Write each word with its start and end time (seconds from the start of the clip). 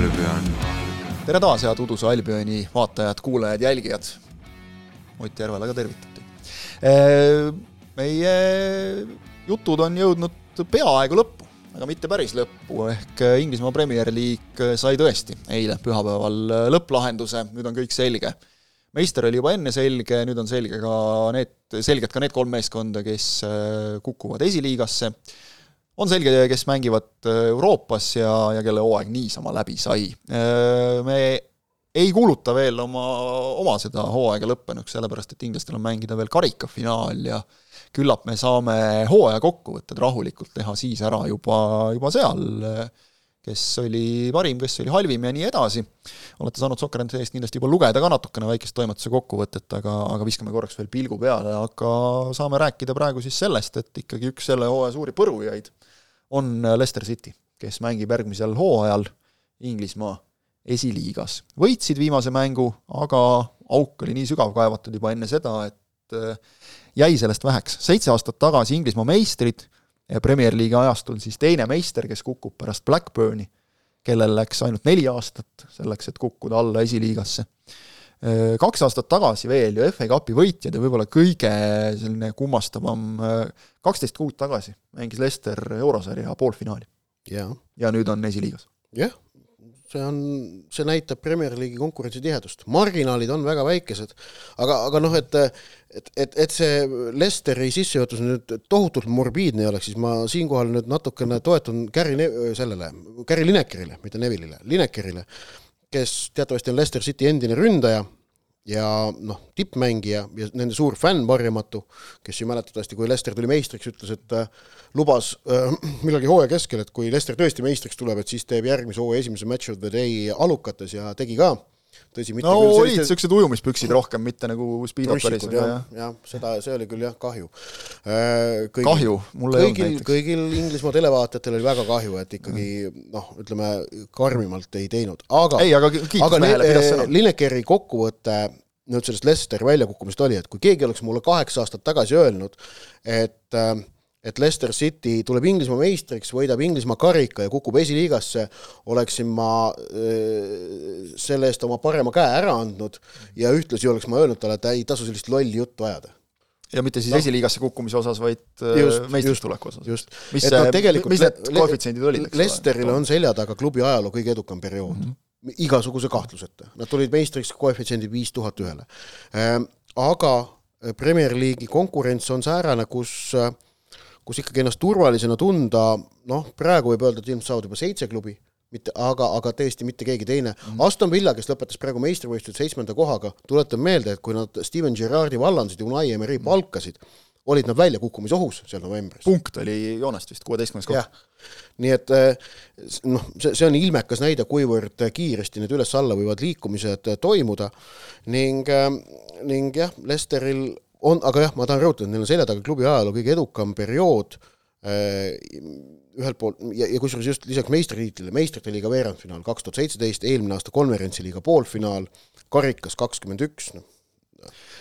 Albion. 0.00 0.46
tere 1.26 1.40
taas, 1.42 1.64
head 1.66 1.80
Uduse 1.82 2.06
Albioni 2.08 2.62
vaatajad, 2.72 3.18
kuulajad, 3.20 3.60
jälgijad. 3.66 4.06
Ott 5.20 5.42
Järvela 5.42 5.66
ka 5.68 5.74
tervitati. 5.76 6.22
Meie 7.98 8.32
jutud 9.50 9.82
on 9.84 9.98
jõudnud 10.00 10.62
peaaegu 10.72 11.18
lõppu, 11.20 11.48
aga 11.74 11.90
mitte 11.90 12.08
päris 12.08 12.32
lõppu, 12.38 12.86
ehk 12.94 13.20
Inglismaa 13.42 13.74
Premier 13.76 14.08
League 14.14 14.70
sai 14.80 14.96
tõesti 15.00 15.36
eile 15.52 15.76
pühapäeval 15.84 16.40
lõpplahenduse, 16.78 17.44
nüüd 17.52 17.68
on 17.68 17.76
kõik 17.76 17.92
selge. 17.92 18.32
meister 18.96 19.28
oli 19.28 19.36
juba 19.36 19.52
enne 19.58 19.74
selge, 19.74 20.24
nüüd 20.24 20.40
on 20.40 20.48
selge 20.48 20.80
ka 20.80 20.94
need, 21.36 21.52
selged 21.76 22.08
ka 22.08 22.24
need 22.24 22.32
kolm 22.32 22.56
meeskonda, 22.56 23.04
kes 23.04 23.28
kukuvad 24.06 24.48
esiliigasse 24.48 25.12
on 26.00 26.08
selge, 26.08 26.32
kes 26.48 26.64
mängivad 26.68 27.28
Euroopas 27.28 28.14
ja, 28.16 28.32
ja 28.56 28.64
kelle 28.64 28.80
hooaeg 28.84 29.10
niisama 29.12 29.52
läbi 29.52 29.76
sai. 29.80 30.08
Me 31.04 31.20
ei 31.94 32.12
kuuluta 32.14 32.54
veel 32.54 32.78
oma, 32.80 33.02
oma 33.60 33.74
seda 33.82 34.04
hooaega 34.12 34.48
lõppenuks, 34.48 34.94
sellepärast 34.94 35.34
et 35.34 35.44
inglastel 35.48 35.76
on 35.78 35.84
mängida 35.84 36.16
veel 36.18 36.30
karikafinaal 36.32 37.26
ja 37.26 37.40
küllap 37.96 38.26
me 38.28 38.36
saame 38.38 38.76
hooaja 39.10 39.42
kokkuvõtted 39.42 39.98
rahulikult 39.98 40.52
teha 40.54 40.76
siis 40.78 41.02
ära 41.02 41.24
juba, 41.28 41.58
juba 41.96 42.12
seal, 42.14 42.44
kes 43.42 43.64
oli 43.82 44.04
parim, 44.34 44.60
kes 44.60 44.78
oli 44.84 44.94
halvim 44.94 45.26
ja 45.26 45.34
nii 45.34 45.48
edasi. 45.48 45.82
olete 46.44 46.62
saanud 46.62 46.78
Sokkerente-eest 46.78 47.34
kindlasti 47.34 47.58
juba 47.58 47.72
lugeda 47.72 48.00
ka 48.00 48.12
natukene 48.12 48.52
väikest 48.52 48.76
toimetuse 48.76 49.10
kokkuvõtet, 49.10 49.66
aga, 49.80 49.96
aga 50.14 50.28
viskame 50.28 50.54
korraks 50.54 50.78
veel 50.78 50.92
pilgu 50.92 51.18
peale, 51.18 51.56
aga 51.58 51.92
saame 52.36 52.62
rääkida 52.62 52.94
praegu 52.94 53.24
siis 53.24 53.38
sellest, 53.42 53.82
et 53.82 54.04
ikkagi 54.04 54.30
üks 54.30 54.52
selle 54.52 54.70
hooaja 54.70 54.94
suuri 54.94 55.16
põrujaid 55.16 55.72
on 56.30 56.62
Leicester 56.76 57.04
City, 57.04 57.32
kes 57.58 57.80
mängib 57.84 58.10
järgmisel 58.10 58.54
hooajal 58.56 59.04
Inglismaa 59.60 60.14
esiliigas. 60.64 61.42
võitsid 61.58 61.98
viimase 61.98 62.30
mängu, 62.30 62.68
aga 62.88 63.20
auk 63.70 64.02
oli 64.02 64.14
nii 64.16 64.28
sügav 64.28 64.52
kaevatud 64.54 64.94
juba 64.94 65.12
enne 65.14 65.28
seda, 65.30 65.54
et 65.66 66.16
äh, 66.16 66.38
jäi 66.96 67.18
sellest 67.18 67.44
väheks. 67.44 67.78
seitse 67.80 68.10
aastat 68.10 68.38
tagasi 68.38 68.74
Inglismaa 68.78 69.04
meistrid 69.04 69.66
ja 70.10 70.20
Premier 70.20 70.56
League'i 70.56 70.78
ajastul 70.84 71.18
siis 71.22 71.38
teine 71.38 71.66
meister, 71.70 72.08
kes 72.08 72.22
kukub 72.26 72.56
pärast 72.58 72.84
Blackburni, 72.84 73.48
kellel 74.04 74.34
läks 74.36 74.62
ainult 74.66 74.84
neli 74.88 75.06
aastat 75.08 75.66
selleks, 75.76 76.08
et 76.08 76.18
kukkuda 76.18 76.58
alla 76.58 76.82
esiliigasse. 76.86 77.44
Äh, 78.20 78.58
kaks 78.60 78.82
aastat 78.84 79.08
tagasi 79.08 79.48
veel 79.48 79.78
ju 79.80 79.86
FA 79.96 80.04
Cupi 80.10 80.34
võitjad 80.36 80.74
ja 80.76 80.82
võib-olla 80.82 81.06
kõige 81.08 81.50
selline 81.96 82.34
kummastavam, 82.36 83.06
äh, 83.24 83.70
kaksteist 83.80 84.18
kuud 84.18 84.36
tagasi 84.36 84.74
mängis 84.98 85.22
Leicester 85.22 85.56
eurosarja 85.78 86.34
poolfinaali. 86.36 86.84
ja 87.30 87.90
nüüd 87.92 88.08
on 88.08 88.24
esiliigas. 88.24 88.66
jah, 88.96 89.12
see 89.90 90.02
on, 90.04 90.18
see 90.72 90.84
näitab 90.86 91.20
Premier 91.22 91.54
League'i 91.56 91.78
konkurentsi 91.80 92.20
tihedust, 92.22 92.66
marginaalid 92.70 93.30
on 93.32 93.44
väga 93.46 93.64
väikesed, 93.66 94.12
aga, 94.62 94.76
aga 94.90 95.00
noh, 95.02 95.16
et 95.16 95.34
et, 95.40 96.10
et, 96.16 96.36
et 96.44 96.52
see 96.54 96.84
Lesteri 97.18 97.70
sissejuhatus 97.74 98.20
nüüd 98.22 98.54
tohutult 98.70 99.08
morbiidne 99.10 99.64
ei 99.64 99.70
oleks, 99.70 99.88
siis 99.88 99.98
ma 99.98 100.12
siinkohal 100.30 100.70
nüüd 100.76 100.90
natukene 100.90 101.40
toetun 101.42 101.86
Gary 101.94 102.14
ne-, 102.20 102.30
sellele, 102.58 102.92
Gary 103.26 103.48
Linekerile, 103.48 103.98
mitte 104.04 104.20
Neville'ile, 104.22 104.60
Linekerile, 104.70 105.24
kes 105.90 106.30
teatavasti 106.34 106.70
on 106.70 106.76
Leicester 106.78 107.02
City 107.02 107.28
endine 107.28 107.54
ründaja 107.58 108.04
ja 108.68 108.86
noh, 109.16 109.40
tippmängija 109.56 110.20
ja 110.36 110.48
nende 110.54 110.74
suur 110.76 110.94
fänn 110.98 111.24
varjamatu, 111.26 111.82
kes 112.26 112.40
ju 112.42 112.46
mäletatavasti, 112.50 112.96
kui 112.98 113.08
Leicester 113.08 113.34
tuli 113.34 113.48
meistriks, 113.50 113.88
ütles, 113.90 114.12
et 114.14 114.36
äh, 114.36 114.68
lubas 114.94 115.32
äh, 115.48 115.72
millalgi 116.04 116.30
hooaja 116.30 116.52
keskel, 116.54 116.84
et 116.84 116.92
kui 116.94 117.10
Leicester 117.10 117.38
tõesti 117.38 117.64
meistriks 117.66 117.98
tuleb, 117.98 118.20
et 118.20 118.30
siis 118.30 118.46
teeb 118.46 118.68
järgmise 118.70 119.02
hooaja 119.02 119.24
esimese 119.24 119.48
match 119.50 119.72
of 119.72 119.80
the 119.82 119.92
day 119.92 120.28
alukates 120.30 120.94
ja 120.94 121.14
tegi 121.18 121.38
ka 121.40 121.54
tõsi, 122.14 122.34
mitte 122.36 122.48
no 122.48 122.56
olid 122.60 122.76
selliste... 122.76 123.04
niisugused 123.04 123.34
ujumispüksid 123.36 123.92
rohkem, 123.94 124.22
mitte 124.26 124.50
nagu 124.50 124.68
speedoperis. 124.90 125.46
jah, 125.50 125.84
jah, 125.96 126.14
seda, 126.28 126.54
see 126.64 126.74
oli 126.76 126.88
küll 126.90 127.04
jah, 127.06 127.16
kahju 127.20 127.50
äh, 128.04 128.70
kahju, 128.76 129.18
mul 129.40 129.58
ei 129.58 129.68
olnud 129.68 129.82
näiteks. 129.84 130.06
kõigil 130.06 130.46
Inglismaa 130.62 130.94
televaatajatel 130.96 131.58
oli 131.58 131.66
väga 131.66 131.86
kahju, 131.90 132.16
et 132.22 132.40
ikkagi 132.40 132.66
noh, 133.12 133.30
ütleme 133.42 133.70
karmimalt 134.16 134.80
ei 134.80 134.90
teinud, 134.92 135.24
aga 135.42 135.62
ei, 135.64 135.74
aga 135.76 135.92
kiitus 135.94 136.40
mehele, 136.42 136.72
pidas 136.72 136.90
sõna. 136.94 137.06
Linekeri 137.10 137.62
kokkuvõte 137.66 138.40
nüüd 138.90 139.06
sellest 139.06 139.26
Leicesteri 139.26 139.66
väljakukkumist 139.66 140.20
oli, 140.26 140.38
et 140.40 140.50
kui 140.50 140.62
keegi 140.62 140.86
oleks 140.86 141.02
mulle 141.06 141.22
kaheksa 141.24 141.62
aastat 141.64 141.84
tagasi 141.86 142.16
öelnud, 142.18 142.56
et 143.06 143.58
äh, 143.58 143.74
et 144.24 144.38
Leicester 144.38 144.72
City 144.76 145.22
tuleb 145.24 145.46
Inglismaa 145.48 145.80
meistriks, 145.80 146.34
võidab 146.36 146.60
Inglismaa 146.60 146.98
karika 147.00 147.46
ja 147.46 147.52
kukub 147.52 147.78
esiliigasse, 147.80 148.46
oleksin 148.92 149.28
ma 149.32 149.50
äh, 149.72 151.12
selle 151.20 151.48
eest 151.48 151.64
oma 151.64 151.80
parema 151.80 152.12
käe 152.14 152.38
ära 152.42 152.54
andnud 152.60 153.00
ja 153.40 153.52
ühtlasi 153.56 153.88
oleks 153.88 154.08
ma 154.10 154.20
öelnud 154.20 154.40
talle, 154.40 154.60
et 154.60 154.72
ei 154.74 154.84
tasu 154.88 155.08
sellist 155.08 155.32
lolli 155.32 155.56
juttu 155.62 155.88
ajada 155.88 156.12
ja 156.72 156.82
mitte 156.82 157.00
siis 157.00 157.14
no. 157.14 157.18
esiliigasse 157.18 157.60
kukkumise 157.60 157.96
osas, 157.98 158.20
vaid 158.22 158.42
äh, 158.62 159.08
meistriks 159.10 159.40
tuleku 159.42 159.72
osas. 159.72 159.86
just, 159.86 160.12
mis 160.34 160.44
see, 160.46 160.60
no, 160.60 160.92
mis 161.10 161.24
need 161.24 161.40
koefitsiendid 161.56 162.06
olid? 162.12 162.28
Lesteril 162.38 162.92
on 162.92 163.08
selja 163.08 163.32
taga 163.36 163.56
klubi 163.58 163.82
ajaloo 163.82 164.12
kõige 164.14 164.34
edukam 164.36 164.60
periood 164.60 165.00
mm. 165.00 165.10
-hmm. 165.10 165.56
igasuguse 165.66 166.12
kahtluseta. 166.12 166.70
Nad 166.76 166.92
tulid 166.92 167.12
meistriks 167.12 167.52
koefitsiendid 167.58 168.12
viis 168.12 168.32
tuhat 168.32 168.60
ühele. 168.60 168.86
Ähm, 169.34 169.66
aga 169.96 170.34
Premier 170.96 171.34
League'i 171.36 171.66
konkurents 171.68 172.30
on 172.30 172.42
säärane, 172.42 172.86
kus 172.86 173.34
äh, 173.34 173.50
kus 174.24 174.42
ikkagi 174.42 174.62
ennast 174.62 174.80
turvalisena 174.82 175.36
tunda, 175.40 175.94
noh, 176.30 176.46
praegu 176.56 176.92
võib 176.92 177.06
öelda, 177.06 177.22
et 177.22 177.30
ilmselt 177.30 177.48
saavad 177.48 177.68
juba 177.68 177.78
seitse 177.80 178.08
klubi, 178.10 178.36
mitte, 178.74 178.92
aga, 178.94 179.26
aga 179.38 179.52
tõesti 179.56 179.86
mitte 179.86 180.06
keegi 180.06 180.28
teine 180.28 180.52
mm. 180.52 180.60
-hmm. 180.66 180.84
Aston 180.86 181.10
Villa, 181.10 181.34
kes 181.34 181.50
lõpetas 181.50 181.80
praegu 181.80 182.02
meistrivõistlused 182.02 182.58
seitsmenda 182.58 182.94
kohaga, 182.94 183.32
tuletan 183.48 183.82
meelde, 183.82 184.14
et 184.14 184.22
kui 184.22 184.36
nad 184.36 184.62
Steven 184.62 184.94
Gerrardi 184.94 185.40
vallandasid, 185.40 185.82
Unai 185.82 186.12
Emery 186.12 186.38
mhm. 186.38 186.44
palkasid, 186.44 187.00
olid 187.50 187.66
nad 187.66 187.76
väljakukkumisohus 187.76 188.62
seal 188.66 188.82
novembris. 188.82 189.24
punkt 189.24 189.56
oli 189.56 189.98
joonest 189.98 190.30
vist, 190.30 190.44
kuueteistkümnes 190.44 190.86
koht. 190.86 191.22
nii 191.78 191.90
et 191.90 192.10
eh, 192.10 192.36
noh, 193.08 193.24
see, 193.38 193.54
see 193.54 193.66
on 193.66 193.74
ilmekas 193.74 194.20
näide, 194.20 194.44
kuivõrd 194.44 195.06
kiiresti 195.16 195.62
need 195.62 195.72
üles-alla 195.72 196.14
võivad 196.18 196.42
liikumised 196.44 197.14
toimuda 197.20 197.70
ning, 198.26 198.68
eh, 198.68 198.90
ning 199.48 199.76
jah, 199.76 199.94
Lesteril 200.04 200.68
on, 201.06 201.20
aga 201.26 201.46
jah, 201.46 201.56
ma 201.58 201.68
tahan 201.68 201.84
rõhutada, 201.84 202.08
et 202.08 202.14
neil 202.14 202.24
on 202.24 202.30
selja 202.30 202.48
taga 202.48 202.64
klubi 202.64 202.86
ajaloo 202.86 203.14
kõige 203.16 203.34
edukam 203.36 203.74
periood 203.78 204.36
äh, 204.84 205.36
ühelt 206.20 206.40
poolt 206.40 206.60
ja, 206.76 206.88
ja 206.90 206.98
kusjuures 207.02 207.30
just 207.32 207.46
lisaks 207.48 207.72
meistritiitlile, 207.72 208.34
meistrite 208.34 208.72
liiga 208.74 208.90
veerandfinaal 208.92 209.44
kaks 209.46 209.66
tuhat 209.66 209.80
seitseteist, 209.80 210.26
eelmine 210.28 210.56
aasta 210.56 210.74
konverentsi 210.74 211.24
liiga 211.26 211.42
poolfinaal, 211.44 212.08
karikas 212.52 212.98
kakskümmend 213.00 213.48
üks, 213.48 213.72
noh. 213.78 213.86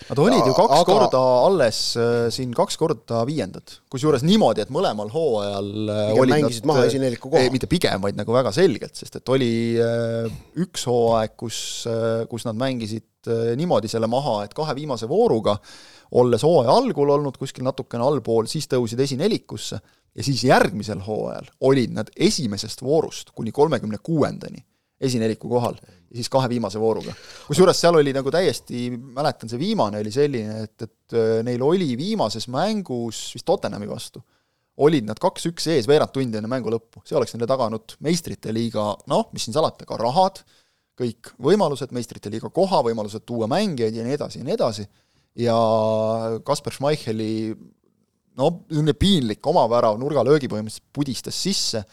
Nad 0.07 0.19
olid 0.24 0.40
ju 0.47 0.53
kaks 0.56 0.72
aga... 0.72 0.85
korda 0.88 1.22
alles 1.44 1.80
äh, 2.00 2.30
siin 2.31 2.53
kaks 2.56 2.80
korda 2.80 3.25
viiendad, 3.28 3.74
kusjuures 3.91 4.24
niimoodi, 4.24 4.63
et 4.63 4.72
mõlemal 4.72 5.12
hooajal 5.12 5.91
äh, 5.91 6.13
pigem 6.16 6.31
mängisid 6.31 6.63
nad, 6.63 6.69
maha 6.72 6.86
esineliku 6.88 7.30
koha. 7.34 7.51
mitte 7.51 7.68
pigem, 7.69 8.00
vaid 8.06 8.18
nagu 8.18 8.34
väga 8.34 8.53
selgelt, 8.56 8.96
sest 8.97 9.19
et 9.19 9.34
oli 9.36 9.51
üks 10.63 10.88
hooaeg, 10.90 11.36
kus 11.44 11.59
kus 12.31 12.47
nad 12.47 12.57
mängisid 12.57 13.06
niimoodi 13.59 13.91
selle 13.91 14.07
maha, 14.09 14.40
et 14.47 14.56
kahe 14.56 14.74
viimase 14.80 15.12
vooruga 15.12 15.59
äh, 15.59 15.99
olles 16.12 16.44
hooaja 16.44 16.74
algul 16.74 17.09
olnud 17.14 17.38
kuskil 17.38 17.66
natukene 17.68 18.03
allpool, 18.06 18.47
siis 18.50 18.68
tõusid 18.72 19.00
esinelikusse 19.06 19.80
ja 20.16 20.25
siis 20.25 20.44
järgmisel 20.47 21.03
hooajal 21.06 21.52
olid 21.70 21.94
nad 21.96 22.09
esimesest 22.16 22.81
voorust 22.81 23.31
kuni 23.36 23.52
kolmekümne 23.52 24.02
kuuendani 24.03 24.64
esineliku 25.00 25.50
kohal 25.50 25.78
ja 25.80 26.18
siis 26.18 26.30
kahe 26.30 26.50
viimase 26.50 26.80
vooruga. 26.80 27.14
kusjuures 27.48 27.80
seal 27.80 27.96
oli 27.96 28.14
nagu 28.16 28.31
täiesti, 28.34 28.90
mäletan, 28.92 29.50
see 29.52 29.62
viimane 29.62 30.02
oli 30.02 30.12
selline, 30.12 30.64
et, 30.66 30.88
et 30.88 31.16
äh, 31.16 31.40
neil 31.46 31.64
oli 31.64 31.94
viimases 31.98 32.50
mängus 32.52 33.30
vist 33.36 33.48
Tottenhami 33.48 33.88
vastu, 33.90 34.24
olid 34.83 35.07
nad 35.07 35.19
kaks-üks 35.22 35.69
ees 35.75 35.88
veerand 35.88 36.12
tundi 36.16 36.39
enne 36.39 36.51
mängu 36.51 36.72
lõppu, 36.74 37.04
see 37.07 37.18
oleks 37.19 37.36
neile 37.36 37.48
taganud 37.50 37.95
meistrite 38.04 38.54
liiga, 38.56 38.92
noh, 39.12 39.28
mis 39.36 39.48
siin 39.48 39.56
salata, 39.56 39.88
ka 39.88 40.00
rahad, 40.00 40.42
kõik 41.00 41.31
võimalused, 41.39 41.94
meistrite 41.95 42.31
liiga 42.31 42.51
koha, 42.51 42.81
võimalused 42.89 43.24
tuua 43.28 43.48
mängijaid 43.51 43.95
ja 43.95 44.04
nii 44.07 44.18
edasi 44.18 44.42
ja 44.42 44.48
nii 44.48 44.57
edasi 44.57 44.88
ja 45.38 45.58
Kasper 46.46 46.74
Schmeicheli 46.74 47.34
no 48.40 48.50
niisugune 48.70 48.96
piinlik 48.98 49.46
omavärav 49.52 50.00
nurgalöögi 50.00 50.50
põhimõtteliselt 50.52 50.88
pudistas 50.96 51.38
sisse, 51.38 51.84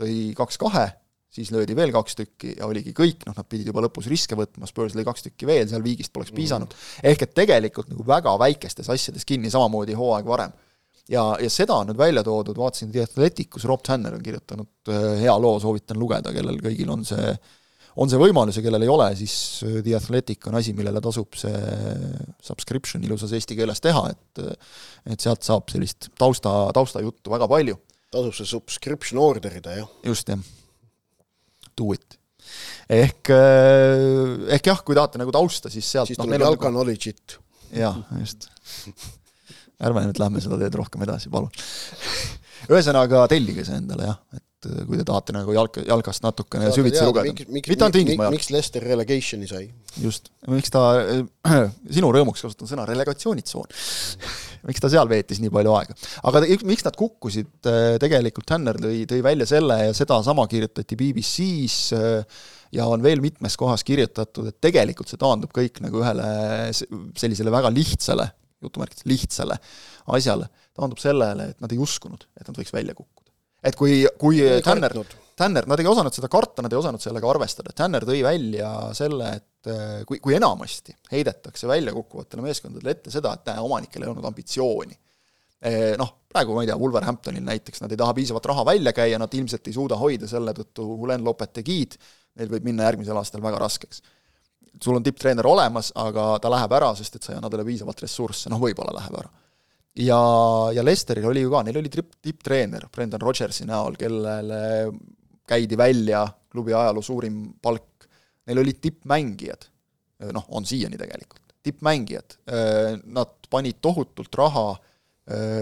tõi 0.00 0.30
kaks-kahe, 0.38 0.86
siis 1.30 1.52
löödi 1.54 1.76
veel 1.78 1.92
kaks 1.94 2.16
tükki 2.18 2.54
ja 2.56 2.66
oligi 2.66 2.94
kõik, 2.96 3.26
noh, 3.28 3.36
nad 3.36 3.46
pidid 3.50 3.68
juba 3.70 3.84
lõpus 3.84 4.08
riske 4.10 4.38
võtma, 4.38 4.68
Spurs 4.70 4.96
lõi 4.98 5.04
kaks 5.06 5.28
tükki 5.28 5.48
veel, 5.50 5.68
seal 5.70 5.84
viigist 5.84 6.12
poleks 6.14 6.34
piisanud 6.34 6.72
mm.. 6.72 7.04
ehk 7.12 7.26
et 7.26 7.36
tegelikult 7.36 7.92
nagu 7.92 8.06
väga 8.06 8.34
väikestes 8.40 8.90
asjades 8.90 9.26
kinni, 9.28 9.52
samamoodi 9.52 9.94
hooaeg 9.98 10.26
varem. 10.26 10.56
ja, 11.10 11.24
ja 11.42 11.52
seda 11.52 11.78
on 11.82 11.90
nüüd 11.92 12.00
välja 12.00 12.24
toodud, 12.26 12.58
vaatasin 12.58 12.90
The 12.94 13.06
Athleticus, 13.06 13.66
Rob 13.70 13.84
Tanner 13.86 14.16
on 14.18 14.26
kirjutanud 14.26 14.90
äh, 14.90 15.08
hea 15.22 15.38
loo, 15.38 15.58
soovitan 15.62 16.00
lugeda, 16.02 16.34
kellel 16.34 16.58
kõigil 16.64 16.90
on 16.90 17.06
see 17.06 17.30
äh, 17.34 17.56
on 18.00 18.08
see 18.10 18.20
võimalus 18.20 18.56
ja 18.58 18.64
kellel 18.64 18.86
ei 18.86 18.90
ole, 18.92 19.08
siis 19.18 19.34
äh, 19.66 19.80
The 19.84 19.96
Athletic 19.98 20.46
on 20.48 20.56
asi, 20.60 20.72
millele 20.76 21.02
tasub 21.04 21.36
see 21.38 21.58
subscription 22.44 23.04
ilusas 23.04 23.34
eesti 23.36 23.58
keeles 23.58 23.82
teha, 23.84 24.06
et 24.14 24.44
et 25.10 25.20
sealt 25.20 25.44
saab 25.46 25.68
sellist 25.72 26.10
tausta, 26.20 26.52
taustajuttu 26.76 27.32
väga 27.32 27.48
palju. 27.50 27.76
tasub 28.12 28.36
see 28.36 28.48
subscription 28.48 29.20
order 29.22 29.60
ida, 29.60 29.76
jah? 29.82 29.92
just, 30.06 30.32
jah. 30.32 30.40
Do 31.78 31.92
it. 31.96 32.18
ehk, 32.90 33.30
äh, 33.36 34.50
ehk 34.56 34.72
jah, 34.72 34.82
kui 34.84 34.96
tahate 34.98 35.20
nagu 35.20 35.32
tausta, 35.34 35.72
siis 35.72 35.86
sealt 35.86 36.10
siis 36.10 36.18
noh, 36.18 36.28
tuleb 36.28 36.46
jalka 36.48 36.68
nagu... 36.68 36.80
knowledge'it. 36.80 37.38
jah, 37.76 38.00
just 38.18 38.48
ärme 39.80 40.04
nüüd 40.08 40.20
lähme 40.20 40.42
seda 40.44 40.58
teed 40.60 40.76
rohkem 40.76 41.04
edasi, 41.06 41.30
palun 41.32 41.52
ühesõnaga, 42.70 43.24
tellige 43.32 43.64
see 43.66 43.78
endale 43.80 44.08
jah, 44.08 44.18
et 44.36 44.44
äh, 44.68 44.82
kui 44.88 44.98
te 45.00 45.06
tahate 45.08 45.34
nagu 45.36 45.54
jalka, 45.56 45.82
jalkast 45.86 46.24
natukene 46.24 46.68
Saate 46.68 46.80
süvitsi 46.80 47.00
teada, 47.00 47.24
lugeda. 47.24 47.56
mitte 47.56 47.86
ainult 47.86 47.98
Inglismaa 48.02 48.30
miks 48.34 48.50
Lester 48.54 48.84
relegationi 48.84 49.48
sai? 49.50 49.64
just, 50.02 50.30
miks 50.50 50.72
ta 50.74 50.84
äh,, 51.00 51.64
sinu 51.96 52.12
rõõmuks 52.14 52.44
kasutan 52.46 52.70
sõna 52.70 52.86
relegatsioonitsoon 52.90 53.74
miks 54.68 54.82
ta 54.82 54.92
seal 54.92 55.10
veetis 55.10 55.40
nii 55.42 55.52
palju 55.54 55.74
aega. 55.78 55.96
aga 56.28 56.44
miks 56.68 56.86
nad 56.86 56.98
kukkusid, 56.98 57.52
äh, 57.70 57.96
tegelikult 58.02 58.48
Tanner 58.50 58.80
tõi, 58.80 59.04
tõi 59.10 59.20
välja 59.24 59.48
selle 59.48 59.78
ja 59.86 59.94
sedasama 59.96 60.46
kirjutati 60.50 60.98
BBC-s 61.00 61.94
äh, 61.96 62.42
ja 62.76 62.86
on 62.90 63.02
veel 63.02 63.22
mitmes 63.24 63.56
kohas 63.58 63.84
kirjutatud, 63.86 64.50
et 64.50 64.60
tegelikult 64.62 65.10
see 65.10 65.20
taandub 65.20 65.52
kõik 65.54 65.80
nagu 65.84 66.02
ühele 66.02 66.26
sellisele 66.74 67.52
väga 67.52 67.72
lihtsale, 67.74 68.30
jutumärkides 68.62 69.08
lihtsale 69.08 69.56
asjale 70.10 70.50
taandub 70.76 71.00
sellele, 71.02 71.50
et 71.52 71.62
nad 71.62 71.72
ei 71.74 71.80
uskunud, 71.82 72.26
et 72.38 72.46
nad 72.46 72.56
võiks 72.56 72.72
välja 72.74 72.94
kukkuda. 72.96 73.29
Et 73.62 73.76
kui, 73.76 74.04
kui 74.18 74.40
Tanner, 74.64 74.94
Tanner, 75.40 75.64
nad 75.68 75.80
ei 75.80 75.88
osanud 75.88 76.12
seda 76.12 76.28
karta, 76.28 76.60
nad 76.64 76.72
ei 76.72 76.78
osanud 76.80 77.00
sellega 77.00 77.28
arvestada, 77.30 77.72
Tanner 77.76 78.04
tõi 78.08 78.20
välja 78.24 78.70
selle, 78.96 79.30
et 79.38 79.70
eh, 79.72 80.02
kui, 80.08 80.20
kui 80.20 80.36
enamasti 80.36 80.92
heidetakse 81.12 81.68
välja 81.70 81.94
kukkuvatele 81.96 82.44
meeskondadele 82.44 82.92
ette 82.92 83.12
seda, 83.14 83.32
et 83.38 83.48
näe, 83.48 83.64
omanikel 83.64 84.04
ei 84.04 84.12
olnud 84.12 84.28
ambitsiooni. 84.28 84.98
Eh, 85.64 85.94
noh, 86.00 86.12
praegu 86.28 86.56
ma 86.56 86.64
ei 86.64 86.68
tea, 86.68 86.76
Wolverhamptonil 86.80 87.44
näiteks, 87.46 87.80
nad 87.84 87.92
ei 87.92 88.00
taha 88.00 88.16
piisavat 88.16 88.50
raha 88.52 88.66
välja 88.68 88.92
käia, 88.96 89.20
nad 89.20 89.32
ilmselt 89.36 89.68
ei 89.68 89.76
suuda 89.76 89.96
hoida 90.00 90.28
selle 90.28 90.52
tõttu 90.56 90.84
Hulen 91.00 91.24
Lopeteguid, 91.24 91.96
neil 92.40 92.52
võib 92.52 92.68
minna 92.68 92.88
järgmisel 92.88 93.16
aastal 93.20 93.44
väga 93.44 93.60
raskeks. 93.64 94.04
Sul 94.80 94.96
on 94.96 95.04
tipptreener 95.04 95.48
olemas, 95.48 95.88
aga 95.98 96.34
ta 96.40 96.52
läheb 96.52 96.76
ära, 96.76 96.92
sest 96.96 97.16
et 97.16 97.24
sa 97.24 97.32
ei 97.32 97.40
anna 97.40 97.48
talle 97.48 97.64
piisavalt 97.66 98.04
ressursse, 98.04 98.52
noh 98.52 98.60
võib-olla 98.60 98.92
läheb 99.00 99.22
ära 99.24 99.39
ja, 99.96 100.20
ja 100.74 100.84
Lesteril 100.84 101.26
oli 101.30 101.44
ju 101.44 101.50
ka, 101.52 101.62
neil 101.66 101.80
oli 101.80 101.90
tipp, 101.92 102.12
tipptreener 102.22 102.86
Brendan 102.92 103.22
Rodgersi 103.22 103.66
näol, 103.68 103.96
kellele 103.98 104.60
käidi 105.50 105.78
välja 105.78 106.24
klubi 106.50 106.74
ajaloo 106.74 107.02
suurim 107.02 107.42
palk, 107.62 108.06
neil 108.46 108.62
olid 108.62 108.80
tippmängijad, 108.82 109.66
noh, 110.34 110.46
on 110.56 110.66
siiani 110.66 110.98
tegelikult, 110.98 111.56
tippmängijad, 111.62 112.38
nad 113.14 113.50
panid 113.50 113.80
tohutult 113.82 114.34
raha 114.38 114.66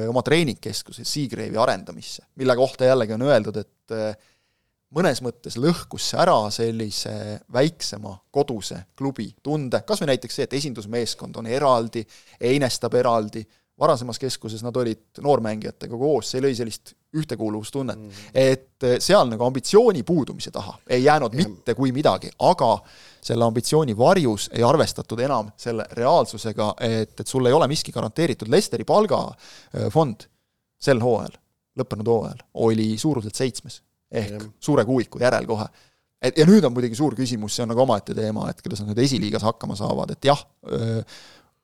oma 0.08 0.22
treeningkeskuse 0.24 1.04
Seagrave'i 1.04 1.58
arendamisse, 1.60 2.28
mille 2.40 2.56
kohta 2.56 2.88
jällegi 2.88 3.16
on 3.16 3.24
öeldud, 3.26 3.58
et 3.60 3.96
mõnes 4.96 5.20
mõttes 5.24 5.58
lõhkus 5.60 6.06
see 6.10 6.20
ära 6.22 6.36
sellise 6.54 7.12
väiksema 7.52 8.14
koduse 8.32 8.80
klubi 8.96 9.28
tunde, 9.44 9.82
kas 9.84 10.00
või 10.00 10.14
näiteks 10.14 10.38
see, 10.38 10.48
et 10.48 10.56
esindusmeeskond 10.60 11.36
on 11.40 11.48
eraldi, 11.50 12.04
einestab 12.40 12.96
eraldi, 12.96 13.44
varasemas 13.78 14.18
keskuses 14.18 14.62
nad 14.62 14.76
olid 14.76 15.20
noormängijatega 15.22 15.98
koos, 15.98 16.32
see 16.32 16.42
lõi 16.42 16.54
sellist 16.58 16.94
ühtekuuluvustunnet 17.16 17.98
mm. 17.98 18.08
-hmm. 18.08 18.30
et 18.34 18.84
eh, 18.84 18.96
seal 19.00 19.28
nagu 19.30 19.44
ambitsiooni 19.44 20.02
puudumise 20.02 20.50
taha 20.50 20.76
ei 20.88 21.04
jäänud 21.04 21.34
ja. 21.34 21.44
mitte 21.48 21.74
kui 21.74 21.92
midagi, 21.92 22.30
aga 22.38 22.78
selle 23.22 23.44
ambitsiooni 23.44 23.96
varjus 23.98 24.50
ei 24.52 24.62
arvestatud 24.62 25.20
enam 25.20 25.50
selle 25.56 25.86
reaalsusega, 25.92 26.74
et, 26.80 27.20
et 27.20 27.26
sul 27.26 27.46
ei 27.46 27.52
ole 27.52 27.68
miski 27.68 27.92
garanteeritud, 27.92 28.48
Lesteri 28.50 28.84
palgafond 28.84 30.28
sel 30.80 31.00
hooajal, 31.00 31.38
lõppenud 31.78 32.06
hooajal, 32.06 32.42
oli 32.54 32.98
suuruselt 32.98 33.34
seitsmes. 33.34 33.82
ehk 34.10 34.32
ja. 34.32 34.50
suure 34.60 34.84
kuuiku 34.84 35.18
järel 35.20 35.46
kohe 35.46 35.66
et 36.22 36.38
ja 36.38 36.46
nüüd 36.48 36.64
on 36.64 36.72
muidugi 36.72 36.96
suur 36.96 37.14
küsimus, 37.14 37.54
see 37.54 37.62
on 37.62 37.68
nagu 37.72 37.82
omaette 37.84 38.14
teema, 38.14 38.48
et 38.50 38.62
kuidas 38.62 38.80
nad 38.82 38.90
nüüd 38.92 39.02
esiliigas 39.04 39.44
hakkama 39.46 39.76
saavad, 39.78 40.14
et 40.14 40.24
jah, 40.24 40.40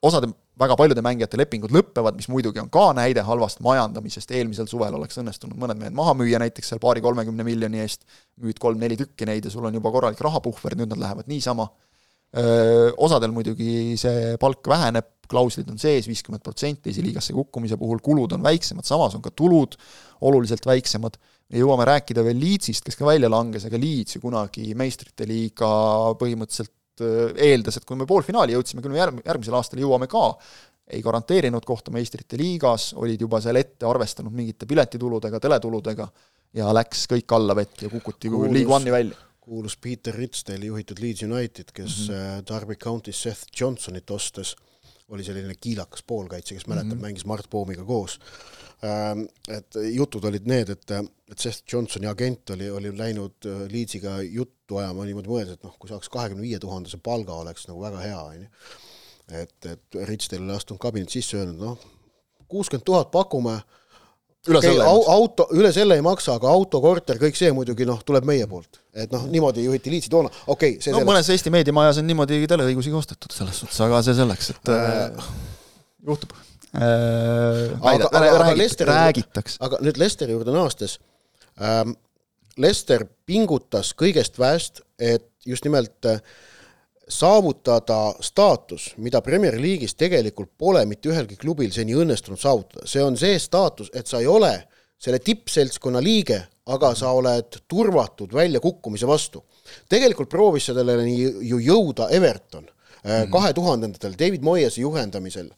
osade 0.04 0.28
väga 0.60 0.76
paljude 0.78 1.02
mängijate 1.04 1.38
lepingud 1.40 1.72
lõpevad, 1.74 2.16
mis 2.18 2.28
muidugi 2.30 2.60
on 2.62 2.68
ka 2.72 2.90
näide 2.96 3.24
halvast 3.26 3.62
majandamisest, 3.64 4.34
eelmisel 4.36 4.68
suvel 4.70 4.94
oleks 4.98 5.18
õnnestunud 5.22 5.58
mõned 5.58 5.80
mehed 5.80 5.96
maha 5.96 6.14
müüa 6.18 6.40
näiteks 6.42 6.72
seal 6.72 6.82
paari-kolmekümne 6.82 7.46
miljoni 7.46 7.80
eest, 7.82 8.04
müüd 8.44 8.60
kolm-neli 8.62 8.98
tükki 9.00 9.26
neid 9.28 9.48
ja 9.48 9.52
sul 9.52 9.66
on 9.66 9.74
juba 9.74 9.92
korralik 9.94 10.20
rahapuhver, 10.24 10.76
nüüd 10.78 10.92
nad 10.92 11.00
lähevad 11.00 11.30
niisama, 11.30 11.66
osadel 13.06 13.34
muidugi 13.34 13.94
see 14.00 14.34
palk 14.42 14.66
väheneb, 14.70 15.10
klauslid 15.30 15.70
on 15.72 15.80
sees, 15.80 16.06
viiskümmend 16.10 16.44
protsenti 16.44 16.92
esiliigasse 16.92 17.32
kukkumise 17.32 17.78
puhul, 17.80 18.02
kulud 18.04 18.34
on 18.36 18.42
väiksemad, 18.44 18.84
samas 18.86 19.14
on 19.16 19.22
ka 19.24 19.32
tulud 19.32 19.78
oluliselt 20.28 20.66
väiksemad, 20.68 21.16
me 21.48 21.60
jõuame 21.62 21.86
rääkida 21.88 22.24
veel 22.26 22.38
Leedsist, 22.40 22.84
kes 22.84 22.98
ka 22.98 23.08
välja 23.08 23.30
langes, 23.32 23.64
aga 23.68 23.80
Leeds 23.80 24.18
ju 24.18 24.22
kunagi 24.22 24.74
meistrite 24.78 25.26
liiga 25.28 25.68
põhimõtteliselt 26.20 26.74
eeldas, 27.00 27.78
et 27.78 27.84
kui 27.84 27.98
me 27.98 28.06
poolfinaali 28.06 28.54
jõudsime, 28.54 28.82
küll 28.84 28.94
me 28.94 29.00
järg-, 29.00 29.22
järgmisel 29.24 29.56
aastal 29.58 29.82
jõuame 29.82 30.08
ka, 30.10 30.24
ei 30.94 31.02
garanteerinud 31.02 31.64
kohta 31.64 31.90
meistrite 31.94 32.36
liigas, 32.36 32.92
olid 33.00 33.20
juba 33.20 33.40
seal 33.40 33.56
ette 33.56 33.86
arvestanud 33.88 34.34
mingite 34.34 34.68
piletituludega, 34.68 35.40
teletuludega 35.40 36.08
ja 36.60 36.74
läks 36.76 37.06
kõik 37.10 37.36
alla 37.36 37.56
vett 37.56 37.86
ja 37.86 37.90
kukuti 37.92 38.30
kuulus, 38.30 38.52
League 38.52 38.74
One'i 38.74 38.92
välja. 38.92 39.16
kuulus 39.40 39.76
Peter 39.80 40.14
Ridsdale'i 40.14 40.70
juhitud 40.70 41.00
Leeds 41.00 41.24
United, 41.24 41.72
kes 41.72 42.08
mm 42.08 42.14
-hmm. 42.14 42.44
Derby 42.50 42.76
County's 42.76 43.22
Seth 43.22 43.48
Johnsonit 43.60 44.10
ostes, 44.10 44.56
oli 45.08 45.24
selline 45.24 45.54
kiilakas 45.54 46.02
poolkaitse, 46.02 46.54
kes 46.54 46.66
mäletab 46.66 46.92
mm, 46.92 46.98
-hmm. 46.98 47.02
mängis 47.02 47.24
Mart 47.26 47.50
Poomiga 47.50 47.84
koos 47.84 48.20
et 48.84 49.78
jutud 49.94 50.24
olid 50.28 50.48
need, 50.50 50.70
et, 50.74 50.94
et 51.30 51.44
Seth 51.44 51.62
Johnsoni 51.70 52.08
agent 52.10 52.54
oli, 52.54 52.70
oli 52.70 52.90
läinud 52.96 53.46
äh, 53.48 53.62
Leedsiga 53.70 54.18
juttu 54.22 54.80
ajama 54.80 55.06
niimoodi 55.08 55.30
mõeldes, 55.30 55.58
et 55.58 55.66
noh, 55.66 55.76
kui 55.80 55.90
saaks 55.90 56.10
kahekümne 56.12 56.44
viie 56.44 56.60
tuhandese 56.62 56.98
palga, 57.02 57.36
oleks 57.44 57.68
nagu 57.70 57.84
väga 57.84 58.02
hea, 58.02 58.18
on 58.18 58.42
ju. 58.42 58.50
et, 59.42 59.56
et 59.70 59.98
Ritsdale 60.10 60.44
oli 60.44 60.56
astunud 60.56 60.82
kabinet 60.82 61.14
sisse, 61.14 61.38
öelnud 61.40 61.62
noh, 61.62 61.88
kuuskümmend 62.50 62.84
tuhat 62.86 63.12
pakume, 63.14 63.56
üle 64.48 64.60
okay, 64.60 64.74
selle 64.74 64.84
au, 64.84 65.04
auto, 65.14 65.46
üle 65.56 65.70
selle 65.72 65.96
ei 65.96 66.04
maksa, 66.04 66.36
aga 66.36 66.50
auto, 66.52 66.82
korter, 66.84 67.20
kõik 67.22 67.38
see 67.38 67.52
muidugi 67.56 67.86
noh, 67.88 68.02
tuleb 68.04 68.26
meie 68.28 68.48
poolt. 68.50 68.82
et 68.92 69.12
noh, 69.14 69.28
niimoodi 69.32 69.64
juhiti 69.64 69.92
Leedsi 69.94 70.12
toona, 70.12 70.32
okei 70.46 70.76
okay,, 70.76 70.80
see 70.80 70.92
no 70.92 71.00
selleks. 71.00 71.12
mõnes 71.12 71.30
Eesti 71.32 71.54
meediamajas 71.54 72.02
on 72.02 72.10
niimoodi 72.10 72.42
teleõigusi 72.50 72.92
ostetud 72.92 73.32
selles 73.32 73.64
suhtes, 73.64 73.80
aga 73.86 74.02
see 74.04 74.18
selleks, 74.20 74.52
et 74.56 74.74
äh, 74.74 75.30
juhtub 76.04 76.36
Äh, 76.36 76.53
aga, 76.74 78.08
aga, 78.10 78.30
aga 78.38 78.56
Lesteri 78.58 78.90
räägitakse. 78.90 79.58
aga 79.60 79.78
nüüd 79.84 80.00
Lesteri 80.00 80.34
juurde 80.34 80.54
naastes 80.54 80.98
ähm,, 81.60 81.94
Lester 82.56 83.02
pingutas 83.26 83.90
kõigest 83.98 84.38
väest, 84.38 84.80
et 84.98 85.26
just 85.46 85.64
nimelt 85.66 86.06
äh, 86.06 86.20
saavutada 87.08 88.14
staatus, 88.22 88.92
mida 88.96 89.20
Premier 89.22 89.56
League'is 89.60 89.96
tegelikult 89.98 90.52
pole 90.58 90.84
mitte 90.86 91.10
ühelgi 91.10 91.36
klubil 91.40 91.72
seni 91.74 91.96
õnnestunud 91.98 92.40
saavutada, 92.40 92.86
see 92.88 93.02
on 93.02 93.18
see 93.18 93.38
staatus, 93.42 93.90
et 93.94 94.06
sa 94.06 94.22
ei 94.22 94.30
ole 94.30 94.52
selle 95.02 95.18
tippseltskonna 95.20 96.00
liige, 96.00 96.38
aga 96.70 96.94
sa 96.96 97.10
oled 97.12 97.58
turvatud 97.68 98.32
väljakukkumise 98.32 99.06
vastu. 99.06 99.42
tegelikult 99.88 100.30
proovis 100.30 100.70
selleni 100.70 101.18
ju 101.20 101.58
jõuda 101.60 102.08
Everton 102.10 102.64
äh, 102.68 103.24
mhm. 103.24 103.30
kahe 103.32 103.52
tuhandendatel 103.52 104.14
David 104.18 104.42
Moyesi 104.42 104.80
juhendamisel 104.80 105.50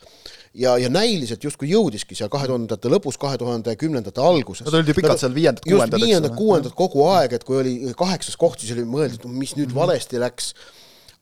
ja, 0.56 0.76
ja 0.80 0.90
näiliselt 0.92 1.44
justkui 1.44 1.68
jõudiski 1.70 2.16
seal 2.18 2.30
kahe 2.32 2.48
tuhandete 2.48 2.90
lõpus, 2.92 3.18
kahe 3.20 3.38
tuhande 3.40 3.76
kümnendate 3.78 4.22
alguses. 4.24 4.64
Nad 4.66 4.78
olid 4.78 4.90
ju 4.90 4.96
pikalt 4.96 5.22
seal 5.22 5.34
viiendad, 5.36 5.64
kuuendad. 5.66 6.02
viiendad, 6.02 6.34
kuuendad 6.38 6.76
kogu 6.76 7.04
aeg, 7.12 7.36
et 7.36 7.44
kui 7.46 7.60
oli 7.60 7.76
kaheksas 7.98 8.38
koht, 8.40 8.62
siis 8.62 8.74
oli 8.76 8.86
mõeldud, 8.88 9.28
mis 9.30 9.56
nüüd 9.58 9.70
mhm. 9.70 9.78
valesti 9.78 10.22
läks 10.22 10.52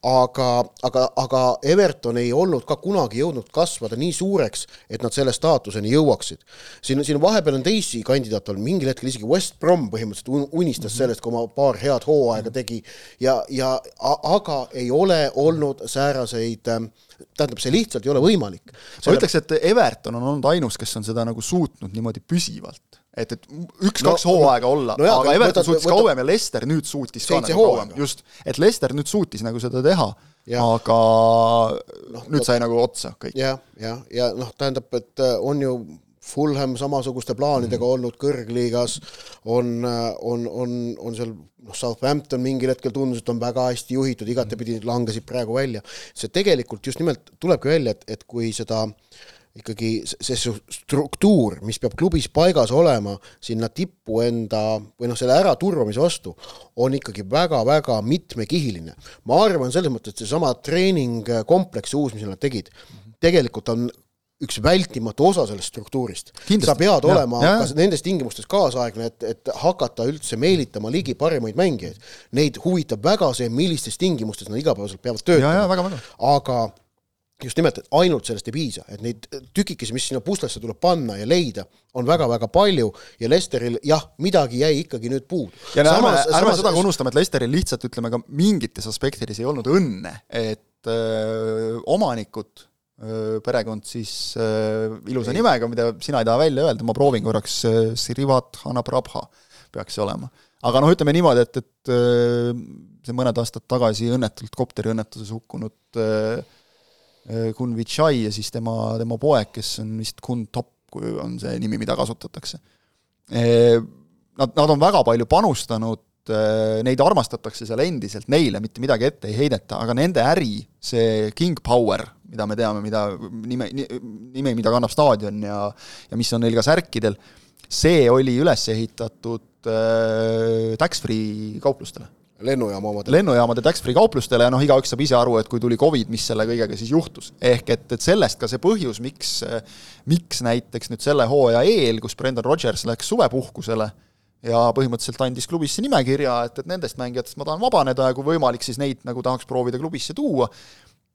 aga, 0.05 0.49
aga, 0.85 1.05
aga 1.17 1.43
Everton 1.63 2.19
ei 2.21 2.33
olnud 2.37 2.67
ka 2.69 2.77
kunagi 2.83 3.23
jõudnud 3.23 3.49
kasvada 3.55 3.97
nii 3.97 4.13
suureks, 4.13 4.67
et 4.93 5.05
nad 5.05 5.15
selle 5.17 5.33
staatuseni 5.33 5.93
jõuaksid. 5.95 6.43
siin, 6.85 7.05
siin 7.05 7.21
vahepeal 7.21 7.59
on 7.59 7.65
teisi 7.65 8.03
kandidaate 8.05 8.53
olnud, 8.53 8.65
mingil 8.65 8.91
hetkel 8.93 9.09
isegi 9.09 9.29
West 9.29 9.57
Brom 9.61 9.89
põhimõtteliselt 9.93 10.53
unistas 10.53 10.93
mm 10.93 10.95
-hmm. 10.95 10.99
sellest, 10.99 11.21
kui 11.21 11.33
oma 11.33 11.47
paar 11.49 11.81
head 11.81 12.05
hooaega 12.07 12.51
tegi 12.51 12.83
ja, 13.21 13.43
ja 13.49 13.81
aga 14.23 14.69
ei 14.73 14.91
ole 14.91 15.31
olnud 15.35 15.87
sääraseid 15.89 16.69
äh, 16.69 16.89
tähendab, 17.37 17.59
see 17.63 17.73
lihtsalt 17.73 18.07
ei 18.07 18.13
ole 18.13 18.21
võimalik. 18.25 18.75
ma 19.07 19.17
ütleks, 19.17 19.39
et 19.41 19.57
Everton 19.63 20.21
on 20.21 20.29
olnud 20.35 20.51
ainus, 20.51 20.79
kes 20.81 20.97
on 21.01 21.07
seda 21.07 21.25
nagu 21.25 21.41
suutnud 21.41 21.93
niimoodi 21.95 22.21
püsivalt. 22.21 23.01
Et, 23.17 23.33
et 23.37 23.49
üks-kaks 23.89 24.27
no, 24.27 24.35
hooaega 24.35 24.71
olla 24.71 24.97
no, 24.99 25.09
aga 25.21 25.35
Everton 25.35 25.51
võtad, 25.51 25.69
suutis 25.69 25.87
võtad, 25.87 25.99
kauem 25.99 26.23
ja 26.23 26.27
Leicester 26.29 26.69
nüüd 26.69 26.89
suutis 26.89 27.27
ka 27.31 27.41
nagu 27.45 27.67
kauem, 27.67 27.93
just, 27.99 28.25
et 28.45 28.61
Leicester 28.63 28.95
nüüd 28.97 29.11
suutis 29.11 29.45
nagu 29.47 29.63
seda 29.63 29.83
teha, 29.85 30.09
aga 30.61 30.99
noh, 32.17 32.25
nüüd 32.29 32.41
no, 32.43 32.47
sai 32.47 32.61
nagu 32.63 32.81
otsa 32.83 33.15
kõik. 33.19 33.37
jah, 33.39 33.61
jah, 33.81 34.03
ja, 34.11 34.31
ja 34.31 34.33
noh, 34.39 34.51
tähendab, 34.59 34.91
et 34.99 35.23
äh, 35.23 35.37
on 35.41 35.63
ju 35.63 35.77
Fulham 36.25 36.73
samasuguste 36.81 37.35
plaanidega 37.37 37.85
mm. 37.85 37.97
olnud 37.99 38.15
kõrgliigas, 38.21 38.95
on, 39.45 39.83
on, 39.85 40.47
on, 40.49 40.79
on 40.97 41.17
seal 41.19 41.35
noh, 41.35 41.77
Southampton 41.77 42.41
mingil 42.41 42.73
hetkel 42.73 42.95
tundus, 42.97 43.21
et 43.21 43.29
on 43.33 43.43
väga 43.43 43.69
hästi 43.69 43.99
juhitud, 43.99 44.31
igatepidi 44.33 44.79
langesid 44.89 45.27
praegu 45.29 45.59
välja. 45.59 45.85
see 46.17 46.33
tegelikult 46.33 46.87
just 46.89 47.03
nimelt 47.03 47.35
tulebki 47.41 47.75
välja, 47.75 47.93
et, 47.93 48.09
et 48.17 48.25
kui 48.29 48.53
seda 48.57 48.87
ikkagi 49.55 49.91
see 50.05 50.53
struktuur, 50.75 51.61
mis 51.63 51.79
peab 51.79 51.95
klubis 51.99 52.27
paigas 52.35 52.73
olema 52.75 53.15
sinna 53.43 53.69
tippu 53.71 54.19
enda 54.25 54.81
või 54.99 55.11
noh, 55.11 55.19
selle 55.19 55.37
äraturvamise 55.39 56.03
vastu, 56.03 56.35
on 56.83 56.97
ikkagi 56.99 57.23
väga-väga 57.31 58.01
mitmekihiline. 58.03 58.97
ma 59.31 59.43
arvan 59.45 59.71
selles 59.75 59.95
mõttes, 59.95 60.15
et 60.15 60.25
seesama 60.25 60.51
treeningkompleks 60.59 61.95
uus, 61.95 62.17
mis 62.17 62.27
nad 62.27 62.43
tegid, 62.43 62.73
tegelikult 63.23 63.71
on 63.71 63.87
üks 64.43 64.59
vältimatu 64.63 65.29
osa 65.31 65.47
sellest 65.47 65.71
struktuurist. 65.71 66.33
sa 66.67 66.75
pead 66.75 67.07
ja, 67.07 67.15
olema 67.15 67.41
ja, 67.45 67.57
ka 67.63 67.79
nendes 67.79 68.03
tingimustes 68.03 68.49
kaasaegne, 68.51 69.07
et, 69.13 69.27
et 69.31 69.53
hakata 69.63 70.07
üldse 70.11 70.37
meelitama 70.41 70.91
ligi 70.91 71.15
parimaid 71.19 71.55
mängijaid. 71.59 72.01
Neid 72.35 72.59
huvitab 72.65 73.05
väga 73.07 73.31
see, 73.39 73.49
millistes 73.55 73.99
tingimustes 74.03 74.51
nad 74.51 74.59
igapäevaselt 74.59 75.03
peavad 75.05 75.23
töötama. 75.23 75.93
aga 76.35 76.59
just 77.43 77.59
nimelt, 77.59 77.79
et 77.81 77.89
ainult 77.99 78.29
sellest 78.29 78.49
ei 78.49 78.55
piisa, 78.55 78.85
et 78.95 79.03
neid 79.05 79.27
tükikesi, 79.57 79.95
mis 79.97 80.07
sinna 80.11 80.23
puslesse 80.25 80.63
tuleb 80.63 80.79
panna 80.83 81.17
ja 81.19 81.27
leida, 81.29 81.65
on 81.99 82.07
väga-väga 82.07 82.49
palju 82.53 82.93
ja 83.21 83.31
Lesteril 83.31 83.81
jah, 83.87 84.05
midagi 84.23 84.63
jäi 84.63 84.85
ikkagi 84.85 85.11
nüüd 85.13 85.27
puudu. 85.31 85.53
ja 85.75 85.87
no, 85.87 85.97
ärme, 85.99 86.13
ärme 86.41 86.55
seda 86.59 86.75
ka 86.75 86.85
unustame, 86.85 87.11
et 87.13 87.19
Lesteril 87.19 87.53
lihtsalt 87.55 87.89
ütleme 87.89 88.13
ka 88.15 88.23
mingites 88.29 88.87
aspektides 88.91 89.43
ei 89.43 89.49
olnud 89.51 89.69
õnne, 89.71 90.15
et 90.31 90.91
öö, 90.91 91.81
omanikud 91.91 92.69
perekond 93.45 93.83
siis 93.89 94.37
äh, 94.39 94.93
ilusa 95.11 95.33
ei. 95.33 95.41
nimega, 95.41 95.67
mida 95.69 95.89
sina 96.01 96.21
ei 96.23 96.29
taha 96.29 96.45
välja 96.45 96.69
öelda, 96.69 96.87
ma 96.87 96.95
proovin 96.97 97.25
korraks 97.27 97.57
äh,, 97.67 97.79
Sirivat 97.99 98.61
Hanaprabha 98.63 99.25
peaks 99.75 99.97
see 99.99 100.05
olema. 100.05 100.31
aga 100.65 100.81
noh, 100.81 100.93
ütleme 100.95 101.13
niimoodi, 101.17 101.43
et, 101.43 101.59
et 101.59 101.91
äh, 101.93 102.53
see 103.05 103.17
mõned 103.17 103.41
aastad 103.43 103.67
tagasi 103.69 104.13
õnnetult 104.15 104.55
kopteriõnnetuses 104.57 105.35
hukkunud 105.35 105.99
äh, 106.01 106.54
äh, 107.29 107.51
Kun 107.57 107.75
Vichai 107.77 108.25
ja 108.25 108.33
siis 108.35 108.51
tema, 108.55 108.95
tema 109.01 109.19
poeg, 109.21 109.53
kes 109.57 109.79
on 109.85 109.93
vist 110.01 110.23
Kun 110.25 110.47
Top, 110.53 110.71
kui 110.95 111.13
on 111.21 111.39
see 111.43 111.59
nimi, 111.63 111.81
mida 111.83 111.97
kasutatakse 111.99 112.61
äh,. 113.33 113.79
Nad, 114.35 114.51
nad 114.51 114.67
on 114.73 114.81
väga 114.83 115.05
palju 115.07 115.29
panustanud 115.31 116.31
äh, 116.35 116.81
neid 116.83 116.99
armastatakse 116.99 117.69
seal 117.69 117.79
endiselt, 117.85 118.27
neile 118.35 118.59
mitte 118.59 118.83
midagi 118.83 119.07
ette 119.07 119.29
ei 119.31 119.37
heideta, 119.37 119.79
aga 119.79 119.95
nende 119.95 120.25
äri, 120.27 120.57
see 120.83 121.29
King 121.39 121.61
Power, 121.63 122.03
mida 122.33 122.49
me 122.51 122.57
teame, 122.59 122.83
mida 122.83 123.05
nime, 123.31 123.69
nime, 123.71 124.57
mida 124.59 124.73
kannab 124.75 124.91
staadion 124.91 125.39
ja 125.47 125.61
ja 126.11 126.19
mis 126.19 126.33
on 126.35 126.43
neil 126.43 126.59
ka 126.59 126.67
särkidel, 126.67 127.15
see 127.71 128.09
oli 128.11 128.35
üles 128.43 128.67
ehitatud 128.75 129.71
äh, 129.71 130.75
tax-free 130.83 131.63
kauplustele 131.63 132.11
lennujaama 132.41 132.89
omadele. 132.89 133.17
lennujaamade 133.19 133.63
tax-free 133.63 133.95
kauplustele 133.95 134.47
ja 134.47 134.53
noh, 134.53 134.63
igaüks 134.63 134.91
saab 134.91 135.03
ise 135.05 135.17
aru, 135.19 135.37
et 135.39 135.49
kui 135.51 135.63
tuli 135.63 135.79
Covid, 135.81 136.11
mis 136.13 136.25
selle 136.27 136.47
kõigega 136.49 136.77
siis 136.79 136.91
juhtus. 136.91 137.33
ehk 137.41 137.71
et, 137.71 137.85
et 137.93 138.03
sellest 138.03 138.41
ka 138.41 138.51
see 138.51 138.63
põhjus, 138.63 139.01
miks, 139.05 139.37
miks 140.11 140.43
näiteks 140.47 140.91
nüüd 140.93 141.05
selle 141.05 141.27
hooaja 141.31 141.63
eel, 141.63 142.01
kus 142.03 142.17
Brendan 142.19 142.47
Rodgers 142.47 142.87
läks 142.91 143.13
suvepuhkusele 143.13 143.91
ja 144.45 144.61
põhimõtteliselt 144.77 145.23
andis 145.25 145.49
klubisse 145.49 145.83
nimekirja, 145.85 146.37
et, 146.49 146.59
et 146.61 146.69
nendest 146.69 146.99
mängijatest 147.01 147.39
ma 147.41 147.47
tahan 147.49 147.63
vabaneda 147.63 148.11
ja 148.11 148.17
kui 148.17 148.27
võimalik, 148.35 148.65
siis 148.67 148.81
neid 148.81 149.01
nagu 149.09 149.23
tahaks 149.25 149.49
proovida 149.49 149.81
klubisse 149.81 150.17
tuua, 150.17 150.51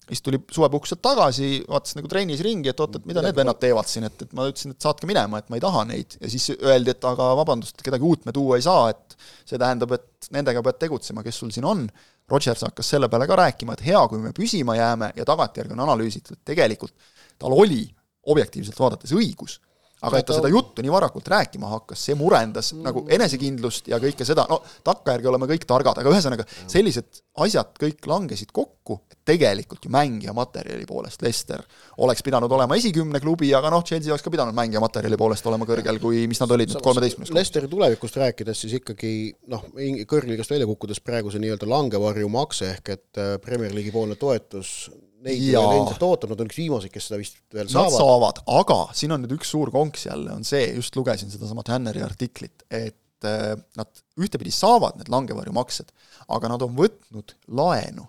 siis 0.09 0.23
tuli 0.25 0.39
suvepuhkuselt 0.51 1.01
tagasi, 1.05 1.49
vaatas 1.69 1.95
nagu 1.97 2.09
trennis 2.11 2.41
ringi, 2.45 2.71
et 2.71 2.81
oot, 2.81 2.97
et 2.97 3.05
mida 3.09 3.21
need 3.23 3.37
vennad 3.37 3.59
teevad 3.61 3.89
siin, 3.89 4.07
et, 4.09 4.25
et 4.25 4.33
ma 4.37 4.47
ütlesin, 4.49 4.73
et 4.73 4.87
saatke 4.87 5.09
minema, 5.09 5.41
et 5.41 5.51
ma 5.51 5.59
ei 5.59 5.63
taha 5.63 5.85
neid. 5.89 6.17
ja 6.21 6.31
siis 6.31 6.49
öeldi, 6.55 6.95
et 6.95 7.07
aga 7.11 7.29
vabandust, 7.39 7.83
kedagi 7.85 8.07
uut 8.09 8.25
me 8.25 8.33
tuua 8.35 8.57
ei 8.57 8.65
saa, 8.65 8.89
et 8.93 9.17
see 9.45 9.61
tähendab, 9.61 9.93
et 9.99 10.31
nendega 10.35 10.63
pead 10.65 10.81
tegutsema, 10.81 11.23
kes 11.25 11.41
sul 11.43 11.53
siin 11.55 11.67
on. 11.69 11.85
Rodgers 12.29 12.61
hakkas 12.65 12.91
selle 12.93 13.09
peale 13.09 13.25
ka 13.29 13.37
rääkima, 13.39 13.77
et 13.77 13.85
hea, 13.87 14.01
kui 14.09 14.21
me 14.21 14.33
püsima 14.37 14.75
jääme 14.77 15.13
ja 15.17 15.25
tagantjärgi 15.25 15.73
on 15.73 15.85
analüüsitud, 15.87 16.37
et 16.37 16.51
tegelikult 16.51 16.93
tal 17.39 17.55
oli 17.55 17.83
objektiivselt 18.29 18.77
vaadates 18.77 19.13
õigus 19.17 19.57
aga 20.01 20.19
et 20.19 20.27
ta 20.27 20.35
seda 20.37 20.51
juttu 20.51 20.83
nii 20.83 20.91
varakult 20.93 21.27
rääkima 21.31 21.69
hakkas, 21.73 22.03
see 22.07 22.15
murendas 22.19 22.71
mm. 22.73 22.83
nagu 22.87 23.03
enesekindlust 23.11 23.89
ja 23.91 23.99
kõike 24.01 24.27
seda, 24.27 24.45
no 24.49 24.61
takkajärgi 24.87 25.31
oleme 25.31 25.49
kõik 25.49 25.65
targad, 25.67 25.99
aga 25.99 26.13
ühesõnaga 26.13 26.45
sellised 26.61 27.23
asjad 27.43 27.73
kõik 27.79 28.07
langesid 28.07 28.53
kokku, 28.55 28.99
et 29.11 29.19
tegelikult 29.27 29.85
ju 29.85 29.91
mängija 29.93 30.33
materjali 30.35 30.87
poolest 30.87 31.23
Lester 31.25 31.63
oleks 32.03 32.23
pidanud 32.25 32.51
olema 32.55 32.77
esikümne 32.79 33.21
klubi, 33.23 33.51
aga 33.55 33.71
noh, 33.73 33.83
Chelsea 33.87 34.13
oleks 34.13 34.25
ka 34.25 34.33
pidanud 34.33 34.55
mängija 34.55 34.81
materjali 34.83 35.19
poolest 35.19 35.47
olema 35.51 35.67
kõrgel, 35.69 35.99
kui 36.01 36.23
mis 36.31 36.39
nad 36.41 36.55
olid 36.55 36.71
nüüd 36.71 36.83
kolmeteistkümnes. 36.85 37.35
Lesteri 37.35 37.69
tulevikust 37.71 38.19
rääkides 38.19 38.63
siis 38.65 38.79
ikkagi 38.79 39.13
noh, 39.51 39.67
kõrgligast 40.09 40.55
välja 40.55 40.67
kukkudes 40.69 41.03
praegu 41.03 41.31
see 41.33 41.43
nii-öelda 41.43 41.69
langevarju 41.69 42.31
makse 42.31 42.71
ehk 42.73 42.95
et 42.95 43.21
äh, 43.21 43.35
Premier 43.43 43.75
League'i 43.75 43.93
poolne 43.93 44.19
toetus 44.19 44.89
neid 45.25 45.41
ei 45.41 45.55
ole 45.57 45.79
endiselt 45.79 46.05
ootab, 46.05 46.31
nad 46.33 46.41
on 46.43 46.49
üks 46.49 46.59
viimaseid, 46.59 46.93
kes 46.93 47.09
seda 47.09 47.19
vist 47.19 47.39
veel 47.55 47.69
saavad. 47.71 47.91
Nad 47.91 47.97
saavad, 47.97 48.41
aga 48.59 48.79
siin 48.97 49.13
on 49.15 49.23
nüüd 49.23 49.35
üks 49.35 49.51
suur 49.53 49.71
konks 49.73 50.07
jälle, 50.07 50.33
on 50.35 50.47
see, 50.47 50.63
just 50.77 50.95
lugesin 50.97 51.31
sedasama 51.33 51.65
Tanneri 51.67 52.03
artiklit, 52.05 52.65
et 52.69 53.27
äh, 53.27 53.53
nad 53.79 54.03
ühtepidi 54.19 54.53
saavad 54.55 54.99
need 54.99 55.11
langevarjumaksed, 55.11 55.93
aga 56.35 56.51
nad 56.53 56.65
on 56.65 56.75
võtnud 56.77 57.35
laenu, 57.59 58.07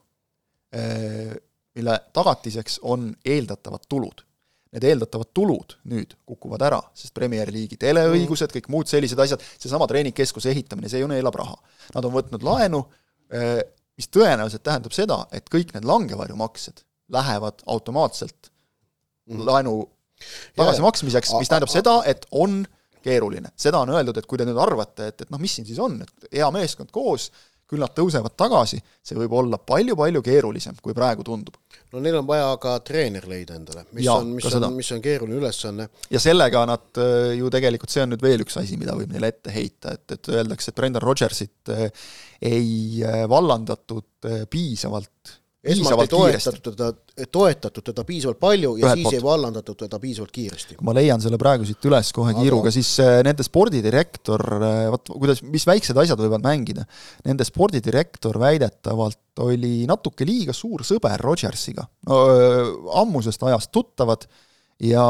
äh, 0.77 1.37
mille 1.79 1.97
tagatiseks 2.17 2.81
on 2.91 3.11
eeldatavad 3.25 3.87
tulud. 3.91 4.27
Need 4.71 4.85
eeldatavad 4.87 5.33
tulud 5.35 5.75
nüüd 5.91 6.13
kukuvad 6.29 6.63
ära, 6.63 6.79
sest 6.95 7.11
Premier 7.17 7.51
League'i 7.51 7.79
teleõigused, 7.81 8.53
kõik 8.55 8.69
muud 8.71 8.91
sellised 8.91 9.19
asjad, 9.19 9.43
seesama 9.59 9.89
treeningkeskuse 9.91 10.53
ehitamine, 10.53 10.91
see 10.91 11.03
ju 11.03 11.09
neelab 11.11 11.35
raha. 11.41 11.57
Nad 11.97 12.07
on 12.07 12.15
võtnud 12.15 12.47
laenu, 12.47 12.85
äh, 13.35 13.59
mis 13.99 14.07
tõenäoliselt 14.15 14.63
tähendab 14.63 14.95
seda, 14.95 15.25
et 15.35 15.51
kõik 15.51 15.75
need 15.75 15.89
langevarjumaksed 15.91 16.85
lähevad 17.13 17.65
automaatselt 17.67 18.51
mm. 19.31 19.47
laenu 19.47 19.79
tagasimaksmiseks, 20.59 21.35
mis 21.39 21.49
tähendab 21.51 21.73
seda, 21.73 22.01
et 22.07 22.27
on 22.31 22.63
keeruline. 23.03 23.53
seda 23.57 23.81
on 23.81 23.93
öeldud, 23.95 24.19
et 24.21 24.27
kui 24.29 24.39
te 24.39 24.45
nüüd 24.49 24.59
arvate, 24.61 25.11
et, 25.13 25.25
et 25.25 25.31
noh, 25.33 25.41
mis 25.41 25.55
siin 25.57 25.69
siis 25.69 25.79
on, 25.81 25.97
et 26.05 26.35
hea 26.37 26.51
meeskond 26.53 26.93
koos, 26.93 27.31
küll 27.71 27.83
nad 27.85 27.93
tõusevad 27.95 28.35
tagasi, 28.39 28.81
see 29.07 29.17
võib 29.19 29.35
olla 29.39 29.59
palju-palju 29.63 30.23
keerulisem, 30.27 30.79
kui 30.83 30.95
praegu 30.97 31.23
tundub. 31.27 31.55
no 31.95 32.03
neil 32.03 32.19
on 32.19 32.27
vaja 32.27 32.49
ka 32.63 32.75
treener 32.87 33.27
leida 33.31 33.55
endale, 33.59 33.85
mis 33.95 34.05
ja, 34.09 34.17
on, 34.19 34.33
mis 34.35 34.49
on, 34.59 34.67
mis 34.75 34.91
on 34.97 35.03
keeruline 35.05 35.39
ülesanne. 35.39 35.87
ja 36.11 36.23
sellega 36.23 36.65
nad 36.69 37.01
äh, 37.03 37.37
ju 37.39 37.51
tegelikult, 37.55 37.93
see 37.95 38.03
on 38.03 38.13
nüüd 38.15 38.25
veel 38.27 38.43
üks 38.45 38.59
asi, 38.61 38.79
mida 38.81 38.97
võib 38.99 39.15
neile 39.15 39.31
ette 39.31 39.55
heita, 39.55 39.95
et, 39.95 40.17
et 40.19 40.33
öeldakse, 40.35 40.73
et 40.73 40.81
Brendan 40.83 41.07
Rodgersit 41.07 41.73
äh, 41.75 41.87
ei 42.51 43.05
äh, 43.07 43.23
vallandatud 43.31 44.31
piisavalt 44.51 45.40
esmalt 45.61 46.05
ei 46.05 46.09
toetatud 46.09 46.63
teda, 46.73 46.89
toetatud 47.33 47.85
teda 47.91 48.05
piisavalt 48.09 48.39
palju 48.41 48.73
ja 48.81 48.87
Ühelt 48.87 49.01
siis 49.01 49.07
poolt. 49.07 49.17
ei 49.19 49.25
vallandatud 49.25 49.79
teda 49.83 49.99
piisavalt 50.01 50.33
kiiresti. 50.33 50.77
ma 50.87 50.95
leian 50.97 51.21
selle 51.21 51.39
praegu 51.41 51.69
siit 51.69 51.89
üles 51.91 52.13
kohe 52.17 52.33
Aga... 52.33 52.41
kiiruga, 52.41 52.73
siis 52.75 52.93
äh, 53.05 53.19
nende 53.27 53.45
spordidirektor, 53.45 54.47
äh, 54.57 54.85
vot 54.95 55.13
kuidas, 55.13 55.43
mis 55.45 55.67
väiksed 55.69 56.01
asjad 56.01 56.23
võivad 56.23 56.45
mängida, 56.45 56.87
nende 57.29 57.45
spordidirektor 57.49 58.41
väidetavalt 58.41 59.45
oli 59.45 59.85
natuke 59.89 60.25
liiga 60.29 60.57
suur 60.57 60.85
sõber 60.87 61.21
Rodgersiga 61.21 61.85
äh, 62.09 62.73
ammusest 63.03 63.45
ajast 63.51 63.73
tuttavad 63.77 64.25
ja, 64.81 65.05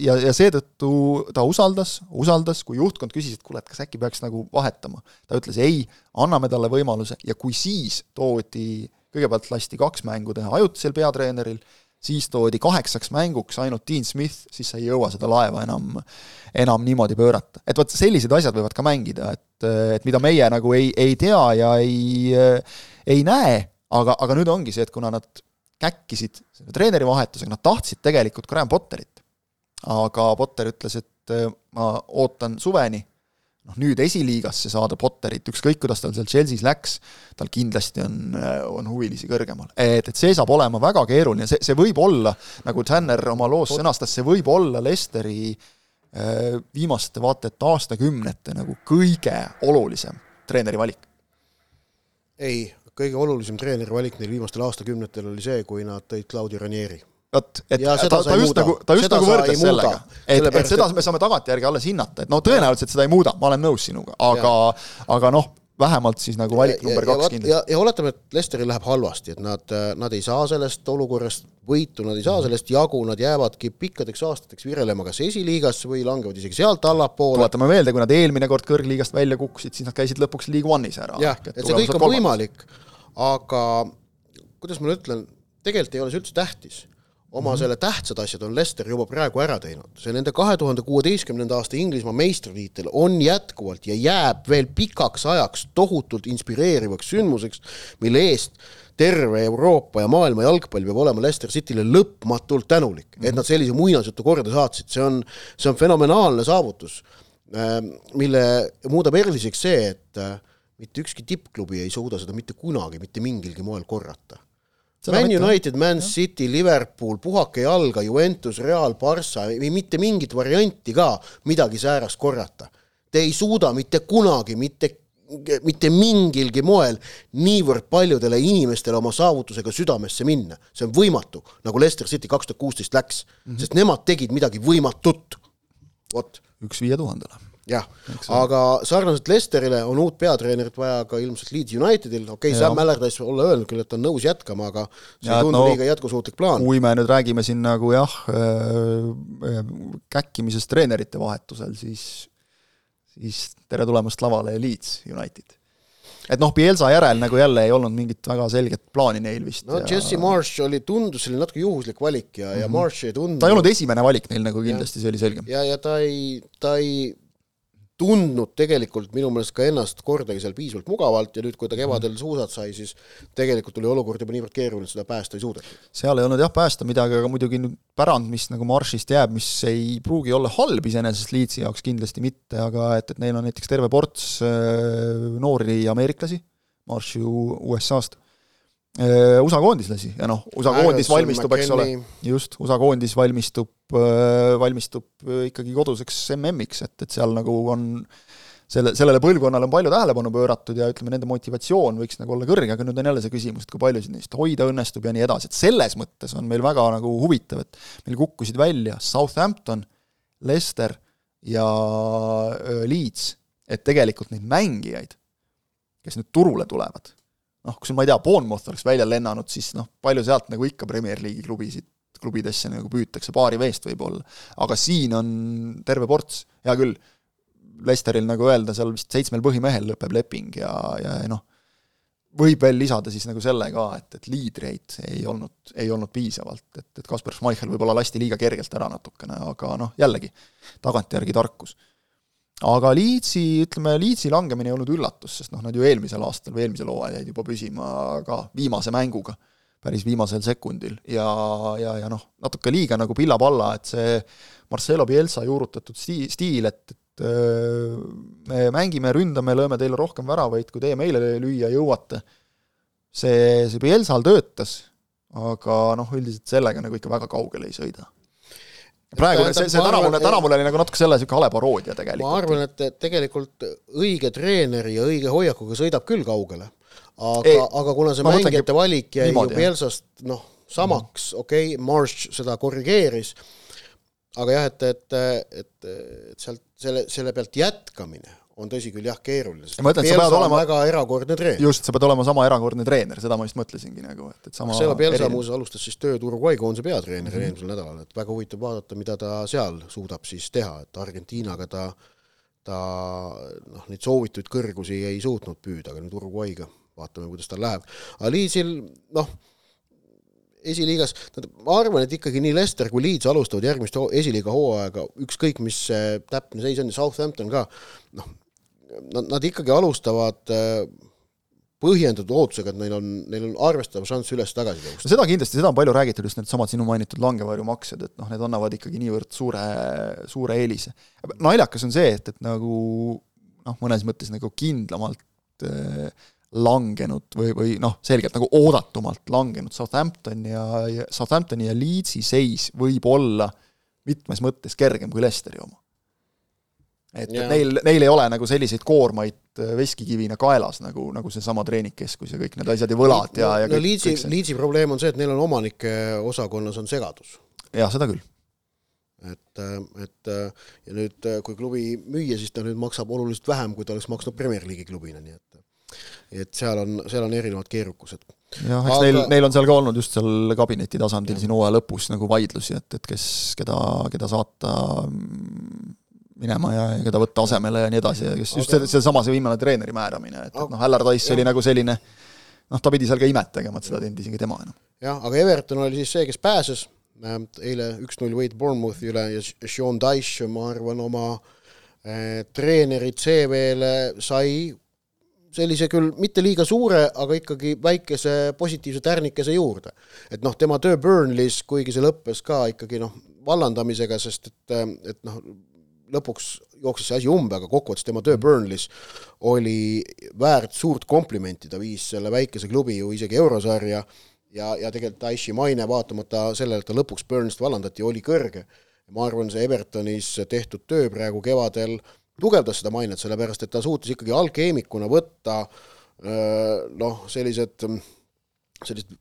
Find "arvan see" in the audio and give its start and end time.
419.26-419.64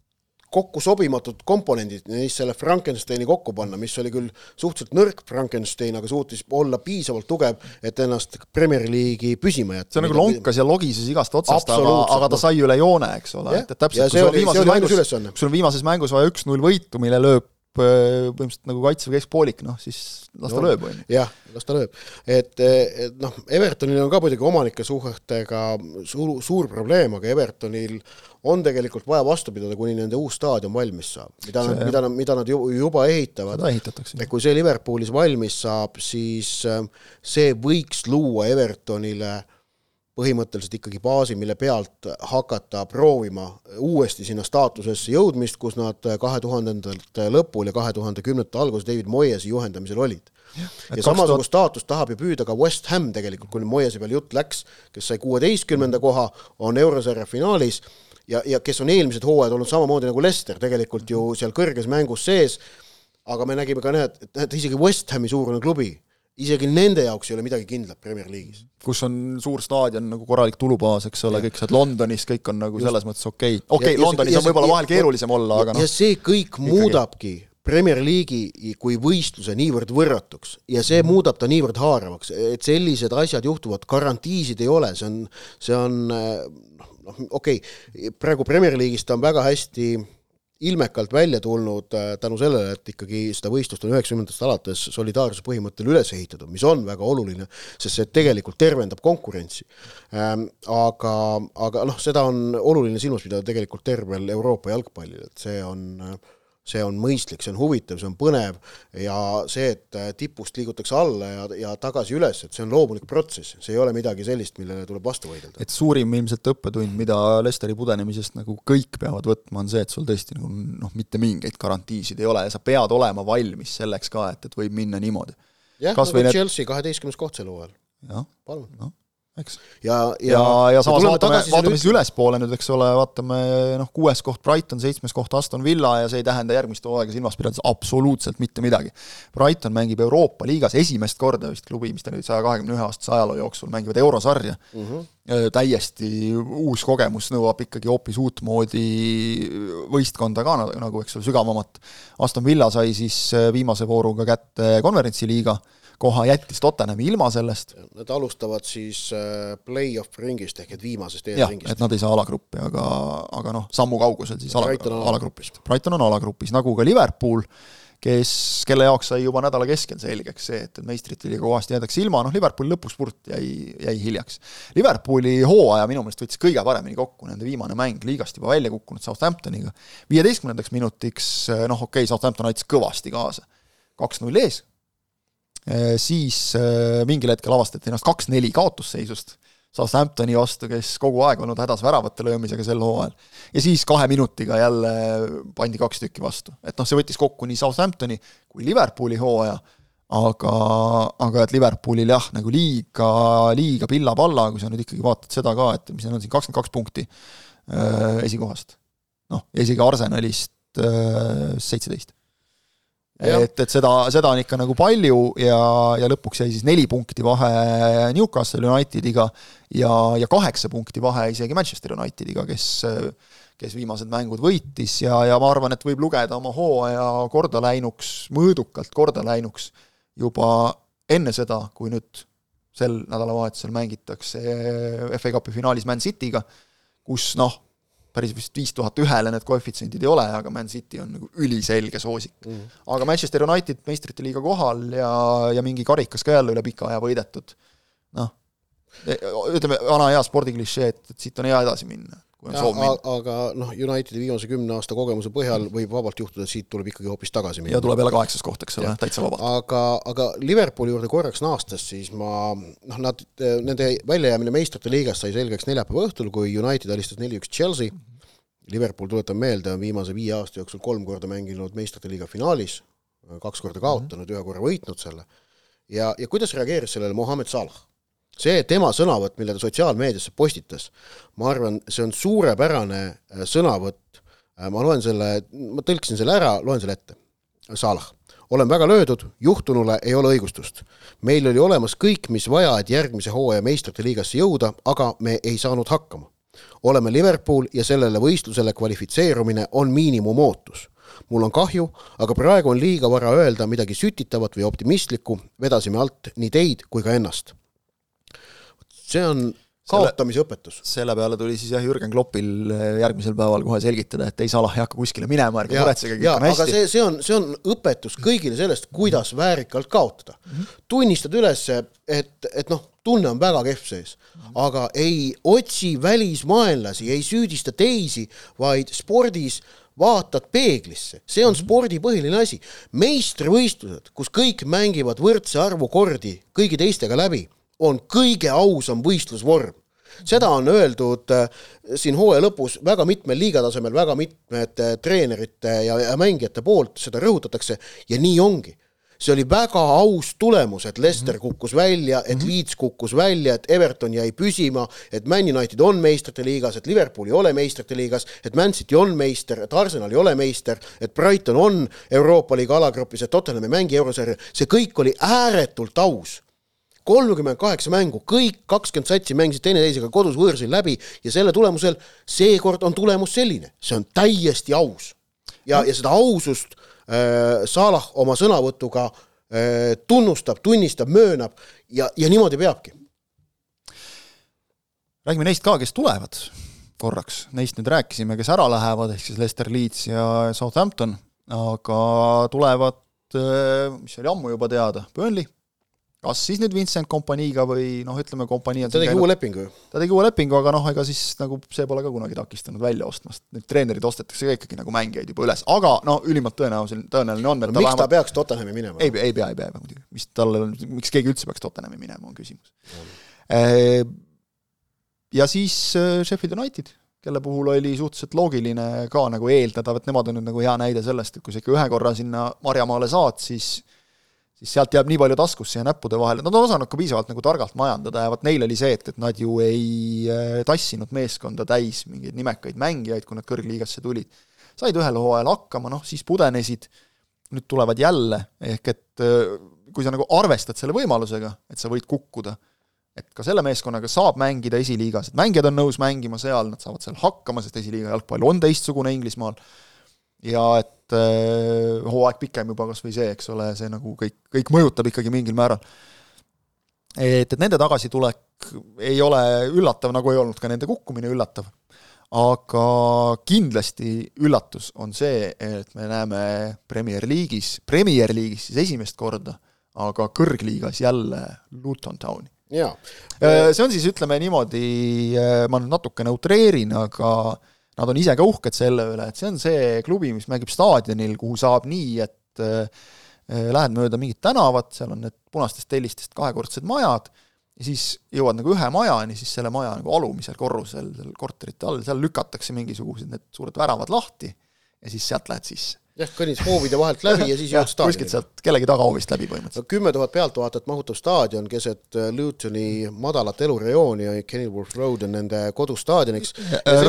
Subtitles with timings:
[0.54, 6.10] kokku sobimatud komponendid, neist selle Frankensteini kokku panna, mis oli küll suhteliselt nõrk Frankenstein, aga
[6.10, 9.98] suutis olla piisavalt tugev, et ennast Premier League'i püsima jätta.
[9.98, 13.58] see nagu lonkas ja logises igast otsast, aga, aga ta sai üle joone, eks ole,
[13.64, 17.02] et, et täpselt, kui sul on viimases mängus, sul on viimases mängus vaja üks-null võitu,
[17.02, 19.98] mille lööb põhimõtteliselt nagu kaitseväe keskpoolik, noh siis
[20.38, 21.06] las ta no, lööb, on ju.
[21.16, 21.96] jah, las ta lööb.
[22.30, 25.64] et, et noh, Evertonil on ka muidugi omanike suhetega
[26.10, 27.98] suur, suur probleem, aga Evertonil
[28.50, 32.04] on tegelikult vaja vastu pidada, kuni nende uus staadion valmis saab, mida see, nad, mida
[32.06, 33.66] nad, mida nad juba ehitavad.
[33.66, 36.84] et kui see Liverpoolis valmis saab, siis äh,
[37.24, 39.40] see võiks luua Evertonile
[40.18, 43.48] põhimõtteliselt ikkagi baasi, mille pealt hakata proovima
[43.82, 49.10] uuesti sinna staatusesse jõudmist, kus nad kahe tuhandendate lõpul ja kahe tuhande kümnendate alguses David
[49.10, 50.30] Moyesi juhendamisel olid.
[50.58, 51.50] ja, ja samasugust 2000...
[51.50, 55.18] staatust tahab ju püüda ka West Ham tegelikult, kuni Moyesi peal jutt läks, kes sai
[55.18, 57.82] kuueteistkümnenda koha, on eurosarja finaalis
[58.28, 62.26] ja, ja kes on eelmised hooajad olnud samamoodi nagu Lester tegelikult ju seal kõrges mängus
[62.30, 62.60] sees,
[63.26, 65.90] aga me nägime ka, näed, et isegi West Hami suurune klubi,
[66.42, 68.64] isegi nende jaoks ei ole midagi kindlat Premier League'is.
[68.84, 72.80] kus on suur staadion nagu korralik tulubaas, eks ole, kõik saad Londonis, kõik on nagu
[72.80, 72.90] Just.
[72.90, 75.84] selles mõttes okei okay., okei okay,, Londonis ja, on võib-olla vahel keerulisem olla, aga noh.
[75.84, 76.70] ja see kõik ikkagi.
[76.72, 81.12] muudabki Premier League'i kui võistluse niivõrd võrratuks ja see mm.
[81.14, 85.22] muudab ta niivõrd haaravaks, et sellised asjad juhtuvad, garantiisid ei ole, see on,
[85.62, 89.94] see on noh, okei okay,, praegu Premier League'is ta on väga hästi
[90.70, 95.90] ilmekalt välja tulnud äh, tänu sellele, et ikkagi seda võistlust on üheksakümnendatest alates solidaarsuse põhimõttel
[95.92, 97.48] üles ehitatud, mis on väga oluline,
[97.78, 99.66] sest see tegelikult tervendab konkurentsi
[100.14, 100.48] ähm,.
[100.70, 101.16] aga,
[101.68, 106.16] aga noh, seda on oluline silmas pidada tegelikult tervel Euroopa jalgpallil, et see on äh,
[106.68, 108.56] see on mõistlik, see on huvitav, see on põnev
[109.04, 109.16] ja
[109.52, 113.58] see, et äh, tipust liigutakse alla ja, ja tagasi üles, et see on loomulik protsess,
[113.60, 115.60] see ei ole midagi sellist, millele tuleb vastu võidelda.
[115.60, 120.08] et suurim ilmselt õppetund, mida Lesteri pudenemisest nagu kõik peavad võtma, on see, et sul
[120.08, 124.32] tõesti nagu noh, mitte mingeid garantiisid ei ole ja sa pead olema valmis selleks ka,
[124.32, 125.36] et, et võib minna niimoodi.
[125.84, 126.32] jah, nagu need...
[126.32, 127.76] Chelsea kaheteistkümnes koht sel hooajal.
[128.48, 128.94] palun no
[129.42, 129.58] eks.
[129.84, 133.40] ja, ja, ja, ja samas vaatame, vaatame siis ülespoole nüüd, eks ole, vaatame
[133.82, 137.38] noh, kuues koht Brighton, seitsmes koht Aston Villa ja see ei tähenda järgmist hooaega silmas
[137.40, 138.94] pidades absoluutselt mitte midagi.
[139.36, 143.16] Brighton mängib Euroopa liigas esimest korda vist klubi, mis ta nüüd saja kahekümne ühe aastase
[143.18, 144.88] ajaloo jooksul mängivad eurosarja mm.
[144.88, 148.88] -hmm täiesti uus kogemus, nõuab ikkagi hoopis uutmoodi
[149.94, 151.80] võistkonda ka nagu, eks ole, sügavamat.
[152.26, 155.56] Aston Villa sai siis viimase vooruga kätte konverentsiliiga
[156.04, 157.76] koha jättis Tottenhami ilma sellest.
[157.96, 161.72] Nad alustavad siis äh, play-off ringist ehk et viimasest eelringist.
[161.72, 162.84] et nad ei saa alagruppi, aga,
[163.40, 165.62] aga noh, sammu kaugusel siis ala, alagrupist.
[165.68, 167.46] Brighton on alagrupis, nagu ka Liverpool,
[168.04, 168.32] kes,
[168.68, 172.36] kelle jaoks sai juba nädala keskel selgeks see, et meistrite liiga kohast jäädakse ilma, noh
[172.36, 174.40] Liverpooli lõpuspurt jäi, jäi hiljaks.
[174.78, 179.04] Liverpooli hooaja minu meelest võttis kõige paremini kokku nende viimane mäng, liigast juba välja kukkunud
[179.04, 179.72] Southamptoniga.
[180.12, 183.48] viieteistkümnendaks minutiks noh, okei okay,, Southampton aitas kõvasti kaasa,
[184.00, 184.64] kaks-null ees
[185.96, 189.38] siis äh, mingil hetkel avastati ennast kaks-neli kaotusseisust
[189.74, 193.14] Southamptoni vastu, kes kogu aeg olnud hädas väravate löömisega sel hooajal.
[193.54, 194.92] ja siis kahe minutiga jälle
[195.58, 196.54] pandi kaks tükki vastu.
[196.64, 199.58] et noh, see võttis kokku nii Southamptoni kui Liverpooli hooaja,
[200.14, 200.54] aga,
[201.26, 203.10] aga et Liverpoolil jah, nagu liiga,
[203.58, 206.62] liiga pilla-palla, kui sa nüüd ikkagi vaatad seda ka, et mis neil on siin kakskümmend
[206.62, 208.78] kaks punkti äh, esikohast.
[209.34, 212.14] noh, ja isegi Arsenalist äh, seitseteist
[213.24, 215.60] et, et seda, seda on ikka nagu palju ja,
[216.02, 219.28] ja lõpuks jäi siis neli punkti vahe Newcastle Unitediga
[219.74, 222.68] ja, ja kaheksa punkti vahe isegi Manchester Unitediga, kes
[223.64, 228.14] kes viimased mängud võitis ja, ja ma arvan, et võib lugeda oma hooaja korda läinuks,
[228.36, 229.70] mõõdukalt korda läinuks
[230.20, 230.74] juba
[231.12, 232.26] enne seda, kui nüüd
[232.74, 234.42] sel nädalavahetusel mängitakse
[235.20, 236.42] FA Cupi finaalis Man Cityga,
[237.06, 237.60] kus noh,
[238.14, 242.00] päris vist viis tuhat ühele need koefitsiendid ei ole, aga Man City on nagu üliselge
[242.00, 242.52] soosik mm.
[242.52, 242.82] -hmm.
[242.96, 245.14] aga Manchester United meistrite liiga kohal ja,
[245.58, 247.56] ja mingi karikas ka jälle üle pika aja võidetud,
[248.20, 248.30] noh,
[249.08, 254.48] ütleme, vana hea spordiklišee, et, et siit on hea edasi minna aga noh, Unitedi viimase
[254.52, 257.78] kümne aasta kogemuse põhjal võib vabalt juhtuda, et siit tuleb ikkagi hoopis tagasi minna.
[257.78, 259.44] ja tuleb jälle kaheksas koht, eks ole, täitsa vabalt.
[259.48, 265.32] aga, aga Liverpooli juurde korraks naastes, siis ma noh, nad, nende väljajäämine meistrite liigast sai
[265.36, 267.94] selgeks neljapäeva õhtul, kui United alistas neli-üks Chelsea.
[268.72, 272.78] Liverpool, tuletan meelde, on viimase viie aasta jooksul kolm korda mänginud meistrite liiga finaalis,
[273.44, 274.38] kaks korda kaotanud mm, -hmm.
[274.38, 275.26] ühe korra võitnud selle.
[275.90, 277.82] ja, ja kuidas reageeris sellele Mohammed Salah?
[278.40, 280.90] See tema sõnavõtt, mille ta sotsiaalmeediasse postitas,
[281.38, 284.22] ma arvan, see on suurepärane äh, sõnavõtt,
[284.60, 287.18] äh, ma loen selle, ma tõlkisin selle ära, loen selle ette.
[287.80, 288.04] Salah,
[288.52, 290.84] olen väga löödud, juhtunule ei ole õigustust.
[291.22, 295.58] meil oli olemas kõik, mis vaja, et järgmise hooaja meistrite liigasse jõuda, aga me ei
[295.58, 296.30] saanud hakkama.
[296.84, 300.90] oleme Liverpool ja sellele võistlusele kvalifitseerumine on miinimumootus
[301.30, 306.34] mul on kahju, aga praegu on liiga vara öelda midagi sütitavat või optimistlikku, vedasime alt
[306.36, 307.54] nii teid kui ka ennast
[309.14, 309.46] see on
[309.90, 310.80] kaotamise õpetus.
[310.88, 314.78] selle peale tuli siis jah, Jürgen Kloppil eh, järgmisel päeval kohe selgitada, et ei, Salah
[314.78, 316.64] ei hakka kuskile minema, ärge muretsege, kõik on hästi.
[316.64, 320.54] aga see, see on, see on õpetus kõigile sellest, kuidas väärikalt kaotada mm.
[320.56, 320.82] -hmm.
[320.88, 321.66] tunnistad üles,
[322.08, 324.16] et, et noh, tunne on väga kehv sees
[324.56, 328.28] aga ei otsi välismaenlasi, ei süüdista teisi,
[328.60, 329.62] vaid spordis
[330.00, 331.66] vaatad peeglisse, see on mhm.
[331.66, 332.60] spordi põhiline asi.
[332.98, 337.44] meistrivõistlused, kus kõik mängivad võrdse arvu kordi kõigi teistega läbi
[337.80, 339.74] on kõige ausam võistlusvorm.
[340.26, 341.50] seda on öeldud äh,
[341.96, 347.78] siin hooaja lõpus väga mitmel liigatasemel, väga mitmete treenerite ja, ja mängijate poolt, seda rõhutatakse
[348.10, 348.78] ja nii ongi
[349.24, 351.42] see oli väga aus tulemus, et Leicester mhm.
[351.42, 352.48] kukkus välja, et mhm.
[352.48, 357.32] Leeds kukkus välja, et Everton jäi püsima, et Man United on meistrite liigas, et Liverpool
[357.32, 361.14] ei ole meistrite liigas, et Man City on meister, et Arsenal ei ole meister, et
[361.14, 366.42] Brighton on Euroopa liiga alagrupis, et Tottenham ei mängi eurosarja, see kõik oli ääretult aus
[367.08, 371.98] kolmkümmend kaheksa mängu, kõik kakskümmend satsi mängisid teineteisega kodus võõrsil läbi ja selle tulemusel
[372.30, 375.14] seekord on tulemus selline, see on täiesti aus.
[375.66, 381.58] ja, ja seda ausust äh, Salah oma sõnavõtuga äh, tunnustab, tunnistab, möönab
[381.90, 382.94] ja, ja niimoodi peabki.
[385.26, 386.40] räägime neist ka, kes tulevad
[387.04, 391.18] korraks, neist nüüd rääkisime, kes ära lähevad, ehk siis Leicester, Leeds ja Southampton,
[391.52, 392.00] aga
[392.52, 393.02] tulevad,
[393.36, 395.44] äh, mis oli ammu juba teada, Burnley
[396.24, 399.74] kas siis nüüd Vincent kompaniiga või noh, ütleme kompanii ta tegi uue lepingu ju.
[399.92, 403.08] ta tegi uue lepingu, aga noh, ega siis nagu see pole ka kunagi takistanud välja
[403.10, 407.52] ostmast, need treenerid ostetakse ka ikkagi nagu mängijaid juba üles, aga no ülimalt tõenäoline, tõenäoline
[407.54, 408.04] on, et no, ta miks vähemalt...
[408.06, 409.00] ta peaks Tottenhami minema?
[409.04, 412.38] ei, ei pea, ei pea muidugi, mis talle, miks keegi üldse peaks Tottenhami minema, on
[412.38, 412.72] küsimus.
[413.52, 414.20] Mm..
[415.34, 416.92] Ja siis äh, Sheffield United,
[417.24, 421.02] kelle puhul oli suhteliselt loogiline ka nagu eeldada, et nemad on nüüd nagu hea näide
[421.06, 423.78] sellest, et kui sa ikka ühe korra sinna Marjamaale saad, siis
[424.64, 427.42] siis sealt jääb nii palju taskusse ja näppude vahele, nad on osanud ka piisavalt nagu
[427.44, 431.66] targalt majandada ja vot neil oli see, et, et nad ju ei äh, tassinud meeskonda
[431.68, 434.30] täis mingeid nimekaid mängijaid, kui nad kõrgliigasse tulid.
[434.80, 436.88] said ühel hooajal hakkama, noh siis pudenesid,
[437.54, 438.40] nüüd tulevad jälle,
[438.72, 439.58] ehk et äh,
[439.94, 442.56] kui sa nagu arvestad selle võimalusega, et sa võid kukkuda,
[443.20, 447.04] et ka selle meeskonnaga saab mängida esiliigas, et mängijad on nõus mängima seal, nad saavad
[447.04, 449.60] seal hakkama, sest esiliiga jalgpall on teistsugune Inglismaal,
[450.48, 454.72] ja et äh, hooaeg pikem juba kas või see, eks ole, see nagu kõik, kõik
[454.74, 455.82] mõjutab ikkagi mingil määral.
[457.18, 458.72] et, et nende tagasitulek
[459.04, 461.68] ei ole üllatav, nagu ei olnud ka nende kukkumine üllatav.
[462.34, 462.86] aga
[463.46, 466.40] kindlasti üllatus on see, et me näeme
[466.90, 469.54] Premier League'is, Premier League'is siis esimest korda,
[470.02, 471.44] aga kõrgliigas jälle
[471.84, 472.50] Luton Towni.
[472.74, 472.96] jaa.
[473.38, 474.88] Äh, see on siis, ütleme niimoodi,
[475.38, 477.30] äh, ma nüüd natukene utreerin, aga
[478.00, 481.36] nad on ise ka uhked selle üle, et see on see klubi, mis mängib staadionil,
[481.40, 483.08] kuhu saab nii, et äh,
[483.48, 487.30] lähed mööda mingit tänavat, seal on need punastest tellistest kahekordsed majad,
[487.78, 492.04] ja siis jõuad nagu ühe majani, siis selle maja nagu alumisel korrusel, seal korterite all,
[492.06, 497.00] seal lükatakse mingisugused need suured väravad lahti ja siis sealt lähed sisse jah, kõnnis hoovide
[497.00, 498.14] vahelt läbi ja siis jõuad staadioni.
[498.14, 499.90] kuskilt sealt kellegi tagahoovist läbi põhimõtteliselt.
[499.90, 505.66] kümme tuhat pealtvaatajat mahutav staadion keset äh, Lutoni madalat elurajooni ja Kenilworth Road on nende
[505.76, 506.54] kodustaadioniks.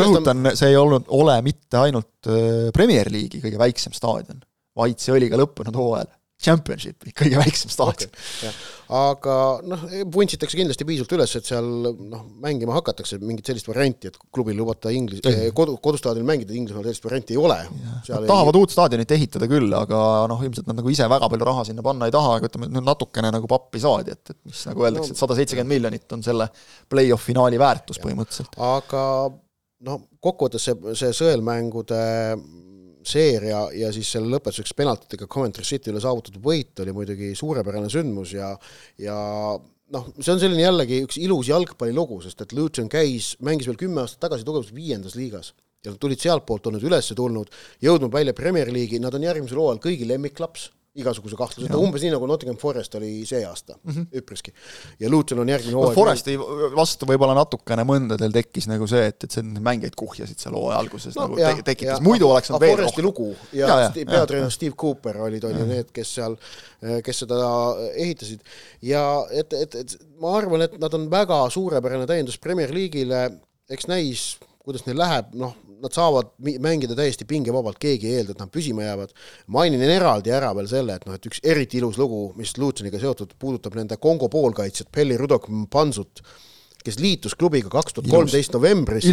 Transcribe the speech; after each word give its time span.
rõhutan, 0.01 0.51
see 0.57 0.73
ei 0.73 0.81
olnud, 0.81 1.09
ole 1.21 1.37
mitte 1.45 1.81
ainult 1.85 2.33
äh, 2.33 2.69
Premier 2.77 3.13
League'i 3.13 3.45
kõige 3.45 3.61
väiksem 3.61 3.97
staadion, 3.97 4.45
vaid 4.77 5.01
see 5.03 5.17
oli 5.17 5.31
ka 5.33 5.41
lõppenud 5.41 5.77
hooajal 5.81 6.13
Championshipi, 6.43 7.13
kõige 7.15 7.39
väiksem 7.39 7.71
staadion 7.71 8.11
okay,. 8.11 8.51
aga 8.99 9.35
noh, 9.71 9.85
vuntsitakse 10.13 10.59
kindlasti 10.59 10.87
piisavalt 10.89 11.15
üles, 11.17 11.35
et 11.39 11.47
seal 11.47 11.69
noh, 11.95 12.25
mängima 12.43 12.75
hakatakse, 12.75 13.21
mingit 13.23 13.49
sellist 13.49 13.69
varianti, 13.71 14.11
et 14.11 14.19
klubil 14.35 14.59
lubata 14.59 14.91
inglis-, 14.93 15.23
kodu, 15.57 15.77
kodustaadionil 15.85 16.27
mängida, 16.29 16.57
Inglismaal 16.59 16.89
sellist 16.89 17.07
varianti 17.07 17.37
ei 17.37 17.41
ole. 17.41 17.61
Nad 17.71 18.27
tahavad 18.27 18.59
ei... 18.59 18.65
uut 18.65 18.75
staadionit 18.75 19.15
ehitada 19.17 19.49
küll, 19.51 19.71
aga 19.79 20.01
noh, 20.31 20.43
ilmselt 20.45 20.69
nad 20.69 20.81
nagu 20.81 20.93
ise 20.93 21.07
väga 21.11 21.31
palju 21.33 21.49
raha 21.49 21.65
sinna 21.71 21.87
panna 21.87 22.11
ei 22.11 22.17
taha, 22.19 22.35
aga 22.41 22.51
ütleme, 22.51 22.69
nüüd 22.75 22.89
natukene 22.91 23.31
nagu 23.39 23.51
pappi 23.55 23.81
saadi, 23.87 24.19
et, 24.19 24.35
et 24.35 24.41
mis 24.51 24.67
nagu 24.73 24.89
öeldakse 24.89 25.15
no,, 25.15 25.17
et 25.17 25.23
sada 25.23 25.39
seitsekümmend 25.39 25.77
miljonit 25.77 26.19
on 26.19 26.27
selle 26.27 26.51
play-off 26.91 27.31
finaali 27.31 27.63
väärtus 27.63 28.03
põhimõtteliselt. 28.03 28.59
aga 28.75 29.07
no 29.87 30.01
kokkuvõttes 30.25 30.67
see, 30.67 30.97
see 30.99 31.15
sõelmängude 31.15 32.03
seeria 33.09 33.67
ja 33.77 33.91
siis 33.95 34.11
selle 34.15 34.31
lõpetuseks 34.33 34.75
penaltitega 34.77 35.29
Coventry 35.31 35.65
City 35.67 35.93
üle 35.93 36.03
saavutatud 36.03 36.43
võit 36.45 36.81
oli 36.85 36.95
muidugi 36.97 37.33
suurepärane 37.39 37.91
sündmus 37.93 38.35
ja 38.37 38.53
ja 39.01 39.17
noh, 39.95 40.09
see 40.19 40.33
on 40.35 40.41
selline 40.43 40.65
jällegi 40.65 41.03
üks 41.05 41.19
ilus 41.23 41.51
jalgpallilugu, 41.53 42.21
sest 42.25 42.45
et 42.45 42.55
Luton 42.57 42.89
käis, 42.93 43.35
mängis 43.45 43.69
veel 43.71 43.81
kümme 43.81 44.05
aastat 44.05 44.25
tagasi 44.27 44.47
tugevalt 44.47 44.75
viiendas 44.75 45.19
liigas. 45.19 45.53
Ja 45.85 45.93
nad 45.93 46.01
tulid 46.01 46.23
sealtpoolt, 46.23 46.65
on 46.67 46.79
nüüd 46.79 46.87
üles 46.89 47.11
tulnud, 47.13 47.51
jõudnud 47.85 48.13
välja 48.13 48.33
Premier 48.37 48.71
League'i, 48.73 49.03
nad 49.05 49.15
on 49.15 49.27
järgmisel 49.27 49.61
hooajal 49.61 49.83
kõigi 49.85 50.09
lemmiklaps 50.09 50.71
igasuguse 50.95 51.39
kahtluseta, 51.39 51.79
umbes 51.81 52.05
nii 52.05 52.13
nagu 52.15 52.27
Nottingham 52.31 52.59
Forest 52.61 52.95
oli 53.01 53.25
see 53.27 53.43
aasta 53.47 53.75
mm, 53.83 53.93
-hmm. 53.93 54.21
üpriski. 54.21 54.53
ja 55.01 55.11
Luton 55.11 55.41
on 55.43 55.49
järgmine 55.49 55.75
hooaeg 55.75 55.97
no, 55.97 56.01
Foresti 56.01 56.37
vastu 56.77 57.09
võib-olla 57.11 57.35
natukene 57.35 57.83
mõndadel 57.89 58.33
tekkis 58.35 58.69
nagu 58.71 58.87
see, 58.87 59.07
et, 59.11 59.25
et 59.25 59.35
see 59.35 59.43
mängijaid 59.43 59.97
kuhjasid 59.99 60.39
seal 60.39 60.55
hooaja 60.55 60.79
alguses 60.79 61.17
no, 61.19 61.27
nagu 61.27 61.41
ja, 61.41 61.51
te 61.57 61.67
tekitas, 61.73 62.03
muidu 62.05 62.31
oleks 62.31 62.53
nad 62.55 62.63
veel 62.63 62.77
Foresti 62.77 63.03
lugu 63.03 63.31
ja, 63.53 63.67
ja, 63.67 63.79
ja 63.89 64.07
peatreener 64.13 64.55
Steve 64.55 64.77
Cooper 64.81 65.19
olid, 65.27 65.45
on 65.45 65.59
ju 65.59 65.67
need, 65.69 65.91
kes 65.95 66.15
seal, 66.19 66.37
kes 67.05 67.25
seda 67.25 67.41
ehitasid. 67.93 68.43
Ja 68.85 69.05
et, 69.31 69.53
et, 69.57 69.75
et 69.83 69.97
ma 70.23 70.37
arvan, 70.39 70.67
et 70.67 70.79
nad 70.81 70.95
on 70.97 71.07
väga 71.13 71.41
suurepärane 71.55 72.09
täiendus 72.11 72.39
Premier 72.43 72.73
League'ile, 72.75 73.27
eks 73.71 73.89
näis, 73.91 74.27
kuidas 74.65 74.87
neil 74.87 74.99
läheb, 75.01 75.35
noh, 75.39 75.57
nad 75.85 75.95
saavad 75.97 76.33
mängida 76.65 76.97
täiesti 76.99 77.27
pingevabalt, 77.29 77.79
keegi 77.83 78.11
ei 78.11 78.21
eelda, 78.21 78.35
et 78.35 78.43
nad 78.43 78.53
püsima 78.53 78.87
jäävad. 78.87 79.15
mainin 79.47 79.83
eraldi 79.85 80.33
ära 80.35 80.53
veel 80.57 80.69
selle, 80.71 80.97
et 80.99 81.07
noh, 81.09 81.17
et 81.19 81.29
üks 81.31 81.43
eriti 81.45 81.79
ilus 81.81 81.99
lugu, 82.01 82.27
mis 82.39 82.57
Lutoniga 82.59 83.01
seotud, 83.03 83.37
puudutab 83.39 83.77
nende 83.79 83.99
Kongo 84.01 84.29
poolkaitsjat 84.33 84.91
Pelli 84.95 85.19
Rudok 85.21 85.49
Mpanzut, 85.49 86.25
kes 86.85 86.99
liitus 87.01 87.37
klubiga 87.39 87.71
kaks 87.73 87.97
tuhat 87.97 88.11
kolmteist 88.13 88.53
novembris, 88.57 89.09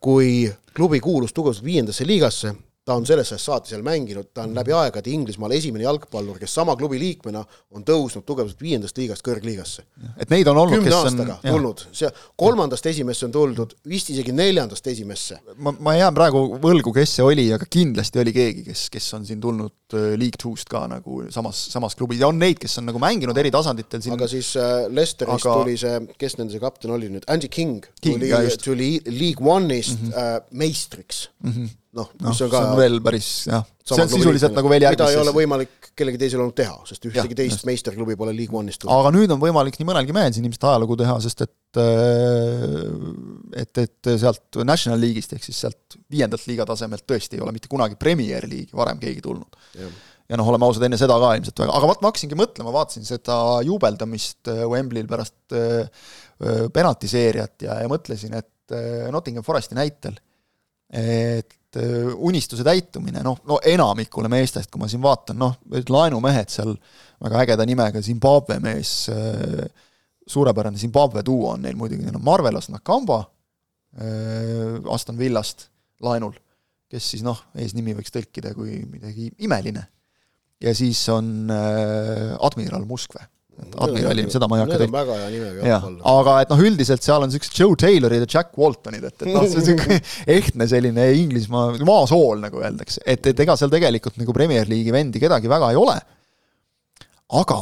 kui 0.00 0.46
klubi 0.76 1.00
kuulus 1.04 1.34
tugevalt 1.36 1.64
viiendasse 1.64 2.06
liigasse 2.08 2.54
ta 2.84 2.96
on 2.98 3.04
sellest 3.06 3.36
ajast 3.36 3.46
saati 3.46 3.70
seal 3.70 3.82
mänginud, 3.86 4.32
ta 4.34 4.42
on 4.42 4.56
läbi 4.56 4.72
aegade 4.74 5.10
Inglismaal 5.14 5.54
esimene 5.54 5.84
jalgpallur, 5.84 6.40
kes 6.42 6.54
sama 6.58 6.74
klubi 6.78 6.98
liikmena 6.98 7.44
on 7.76 7.84
tõusnud 7.86 8.24
tugevalt 8.26 8.58
viiendast 8.58 8.96
liigast 8.98 9.22
kõrgliigasse. 9.26 9.84
et 10.18 10.30
neid 10.32 10.48
on 10.50 10.58
olnud, 10.64 10.82
kes 10.82 10.96
on 10.96 11.06
aastaga 11.06 11.36
tulnud, 11.44 11.84
see 11.94 12.10
kolmandast 12.42 12.88
esimesse 12.90 13.28
on 13.28 13.34
tuldud, 13.36 13.76
vist 13.88 14.10
isegi 14.10 14.34
neljandast 14.34 14.86
esimesse. 14.90 15.38
ma, 15.62 15.74
ma 15.78 15.94
jään 15.94 16.16
praegu 16.16 16.42
võlgu, 16.62 16.94
kes 16.96 17.14
see 17.18 17.26
oli, 17.26 17.44
aga 17.54 17.68
kindlasti 17.70 18.22
oli 18.22 18.34
keegi, 18.34 18.64
kes, 18.66 18.88
kes 18.96 19.06
on 19.18 19.28
siin 19.30 19.40
tulnud 19.44 19.94
äh, 19.94 20.08
League 20.18 20.40
Two'st 20.42 20.66
ka 20.72 20.82
nagu 20.90 21.20
samas, 21.30 21.60
samas 21.70 21.94
klubis. 21.98 22.18
Ja 22.18 22.32
on 22.32 22.40
neid, 22.42 22.58
kes 22.58 22.80
on 22.82 22.88
nagu 22.90 22.98
mänginud 23.02 23.38
eri 23.38 23.52
tasanditel 23.54 24.02
siin. 24.02 24.16
Aga 24.16 24.26
siis 24.30 24.56
äh, 24.58 24.88
Lesterist 24.90 25.46
aga... 25.46 25.54
tuli 25.62 25.76
see, 25.78 26.00
kes 26.18 26.34
nende 26.40 26.56
see 26.56 26.62
kapten 26.62 26.96
oli 26.96 27.12
nüüd, 27.14 27.28
Andy 27.30 27.52
King, 27.52 27.86
King 28.02 28.18
tuli, 28.18 28.58
tuli 28.64 28.90
League 29.06 29.54
One'ist 29.54 30.00
mm 30.00 30.10
-hmm. 30.10 30.18
äh, 30.18 30.42
meistriks. 30.50 31.28
Mm. 31.46 31.52
-hmm 31.52 31.70
noh, 31.96 32.08
mis 32.16 32.24
no, 32.40 32.46
on 32.46 32.50
ka 32.52 32.60
see 32.60 32.68
on 32.70 32.78
veel 32.78 32.94
päris 33.04 33.28
jah, 33.50 33.64
see 33.84 34.00
on 34.00 34.10
sisuliselt 34.10 34.54
nagu 34.56 34.70
veel 34.72 34.84
järgmises 34.86 35.12
mida 35.12 35.18
ei 35.18 35.20
ole 35.20 35.34
võimalik 35.36 35.88
kellelgi 35.98 36.20
teisel 36.22 36.40
olnud 36.40 36.56
teha, 36.56 36.76
sest 36.88 37.04
ühtegi 37.10 37.36
teist 37.36 37.58
just. 37.58 37.66
meisterklubi 37.68 38.16
pole 38.18 38.32
League 38.36 38.56
One'ist 38.56 38.80
tulnud. 38.82 38.94
aga 38.96 39.12
nüüd 39.12 39.34
on 39.34 39.42
võimalik 39.42 39.76
nii 39.76 39.88
mõnelgi 39.90 40.16
mehel 40.16 40.32
siin 40.32 40.48
ilmselt 40.48 40.64
ajalugu 40.70 40.96
teha, 41.02 41.18
sest 41.24 41.44
et 41.44 41.82
äh, 41.82 43.60
et, 43.60 43.82
et 43.84 44.12
sealt 44.24 44.60
National 44.64 45.04
League'ist 45.04 45.36
ehk 45.36 45.44
siis 45.44 45.60
sealt 45.66 45.98
viiendalt 46.12 46.48
liiga 46.48 46.66
tasemelt 46.72 47.04
tõesti 47.08 47.36
ei 47.36 47.44
ole 47.44 47.52
mitte 47.52 47.68
kunagi 47.72 48.00
Premier 48.00 48.48
League'i 48.48 48.80
varem 48.80 49.00
keegi 49.02 49.24
tulnud. 49.28 49.60
ja 49.76 50.40
noh, 50.40 50.48
oleme 50.48 50.64
ausad, 50.64 50.88
enne 50.88 50.96
seda 50.96 51.20
ka 51.20 51.36
ilmselt 51.36 51.64
väga, 51.66 51.76
aga 51.76 51.92
vot 51.92 52.00
ma 52.00 52.08
hakkasingi 52.08 52.38
mõtlema, 52.40 52.72
vaatasin 52.72 53.04
seda 53.04 53.36
juubeldamist 53.68 54.48
äh, 54.48 54.64
Wembley'l 54.64 55.10
pärast 55.12 55.58
äh, 55.58 56.06
penaltiseeriat 56.72 57.68
ja, 57.68 57.82
ja 57.84 57.90
mõtlesin, 57.92 58.32
et 58.40 58.48
Nottingham 59.12 59.44
Foresti 59.44 59.76
näitel, 59.76 60.14
et 60.96 61.52
Äh, 61.76 62.10
unistuse 62.20 62.64
täitumine, 62.66 63.22
noh, 63.24 63.38
no 63.48 63.56
enamikule 63.64 64.28
meestest, 64.28 64.68
kui 64.68 64.82
ma 64.82 64.90
siin 64.92 65.00
vaatan, 65.00 65.38
noh, 65.40 65.54
laenumehed 65.88 66.52
seal, 66.52 66.74
väga 67.24 67.38
ägeda 67.46 67.64
nimega 67.64 68.02
Zimbabwe 68.04 68.58
mees, 68.60 68.90
äh, 69.08 69.62
suurepärane 70.28 70.76
Zimbabwe 70.76 71.22
duo 71.24 71.54
on 71.54 71.64
neil 71.64 71.78
muidugi, 71.80 72.04
neil 72.04 72.18
on 72.18 72.26
Marvelos 72.26 72.68
Nakamba 72.68 73.22
äh, 73.96 74.84
Aston 74.92 75.16
Villast 75.16 75.70
laenul, 76.04 76.36
kes 76.92 77.08
siis 77.14 77.24
noh, 77.24 77.40
eesnimi 77.56 77.96
võiks 77.96 78.12
tõlkida 78.12 78.52
kui 78.52 78.82
midagi 78.84 79.30
imeline. 79.40 79.88
ja 80.60 80.74
siis 80.76 81.00
on 81.08 81.48
admiral 81.50 82.84
Muskve 82.84 83.24
et 83.24 83.30
admirali, 83.60 84.24
seda 84.32 84.48
ma 84.50 84.58
ei 84.58 84.64
hakka 84.64 84.78
tegema. 84.80 85.02
väga 85.02 85.18
hea 85.18 85.28
nimega 85.32 85.68
jah, 85.68 85.84
aga 86.12 86.36
et 86.44 86.52
noh, 86.52 86.62
üldiselt 86.68 87.04
seal 87.04 87.24
on 87.24 87.30
niisugused 87.30 87.58
Joe 87.58 87.76
Taylorid 87.78 88.24
ja 88.24 88.28
Jack 88.36 88.56
Waltonid, 88.58 89.04
et, 89.08 89.16
et 89.22 89.28
noh, 89.32 89.44
see 89.46 89.60
on 89.60 89.66
niisugune 89.66 89.98
ehtne 90.36 90.68
selline 90.70 91.06
Inglismaa 91.20 91.76
maasool, 91.88 92.42
nagu 92.42 92.62
öeldakse, 92.62 93.02
et, 93.04 93.28
et 93.32 93.44
ega 93.44 93.56
seal 93.60 93.72
tegelikult 93.72 94.18
nagu 94.20 94.34
Premier 94.36 94.68
League'i 94.70 94.94
vendi 94.94 95.22
kedagi 95.22 95.50
väga 95.52 95.72
ei 95.72 95.80
ole. 95.80 95.98
aga 97.42 97.60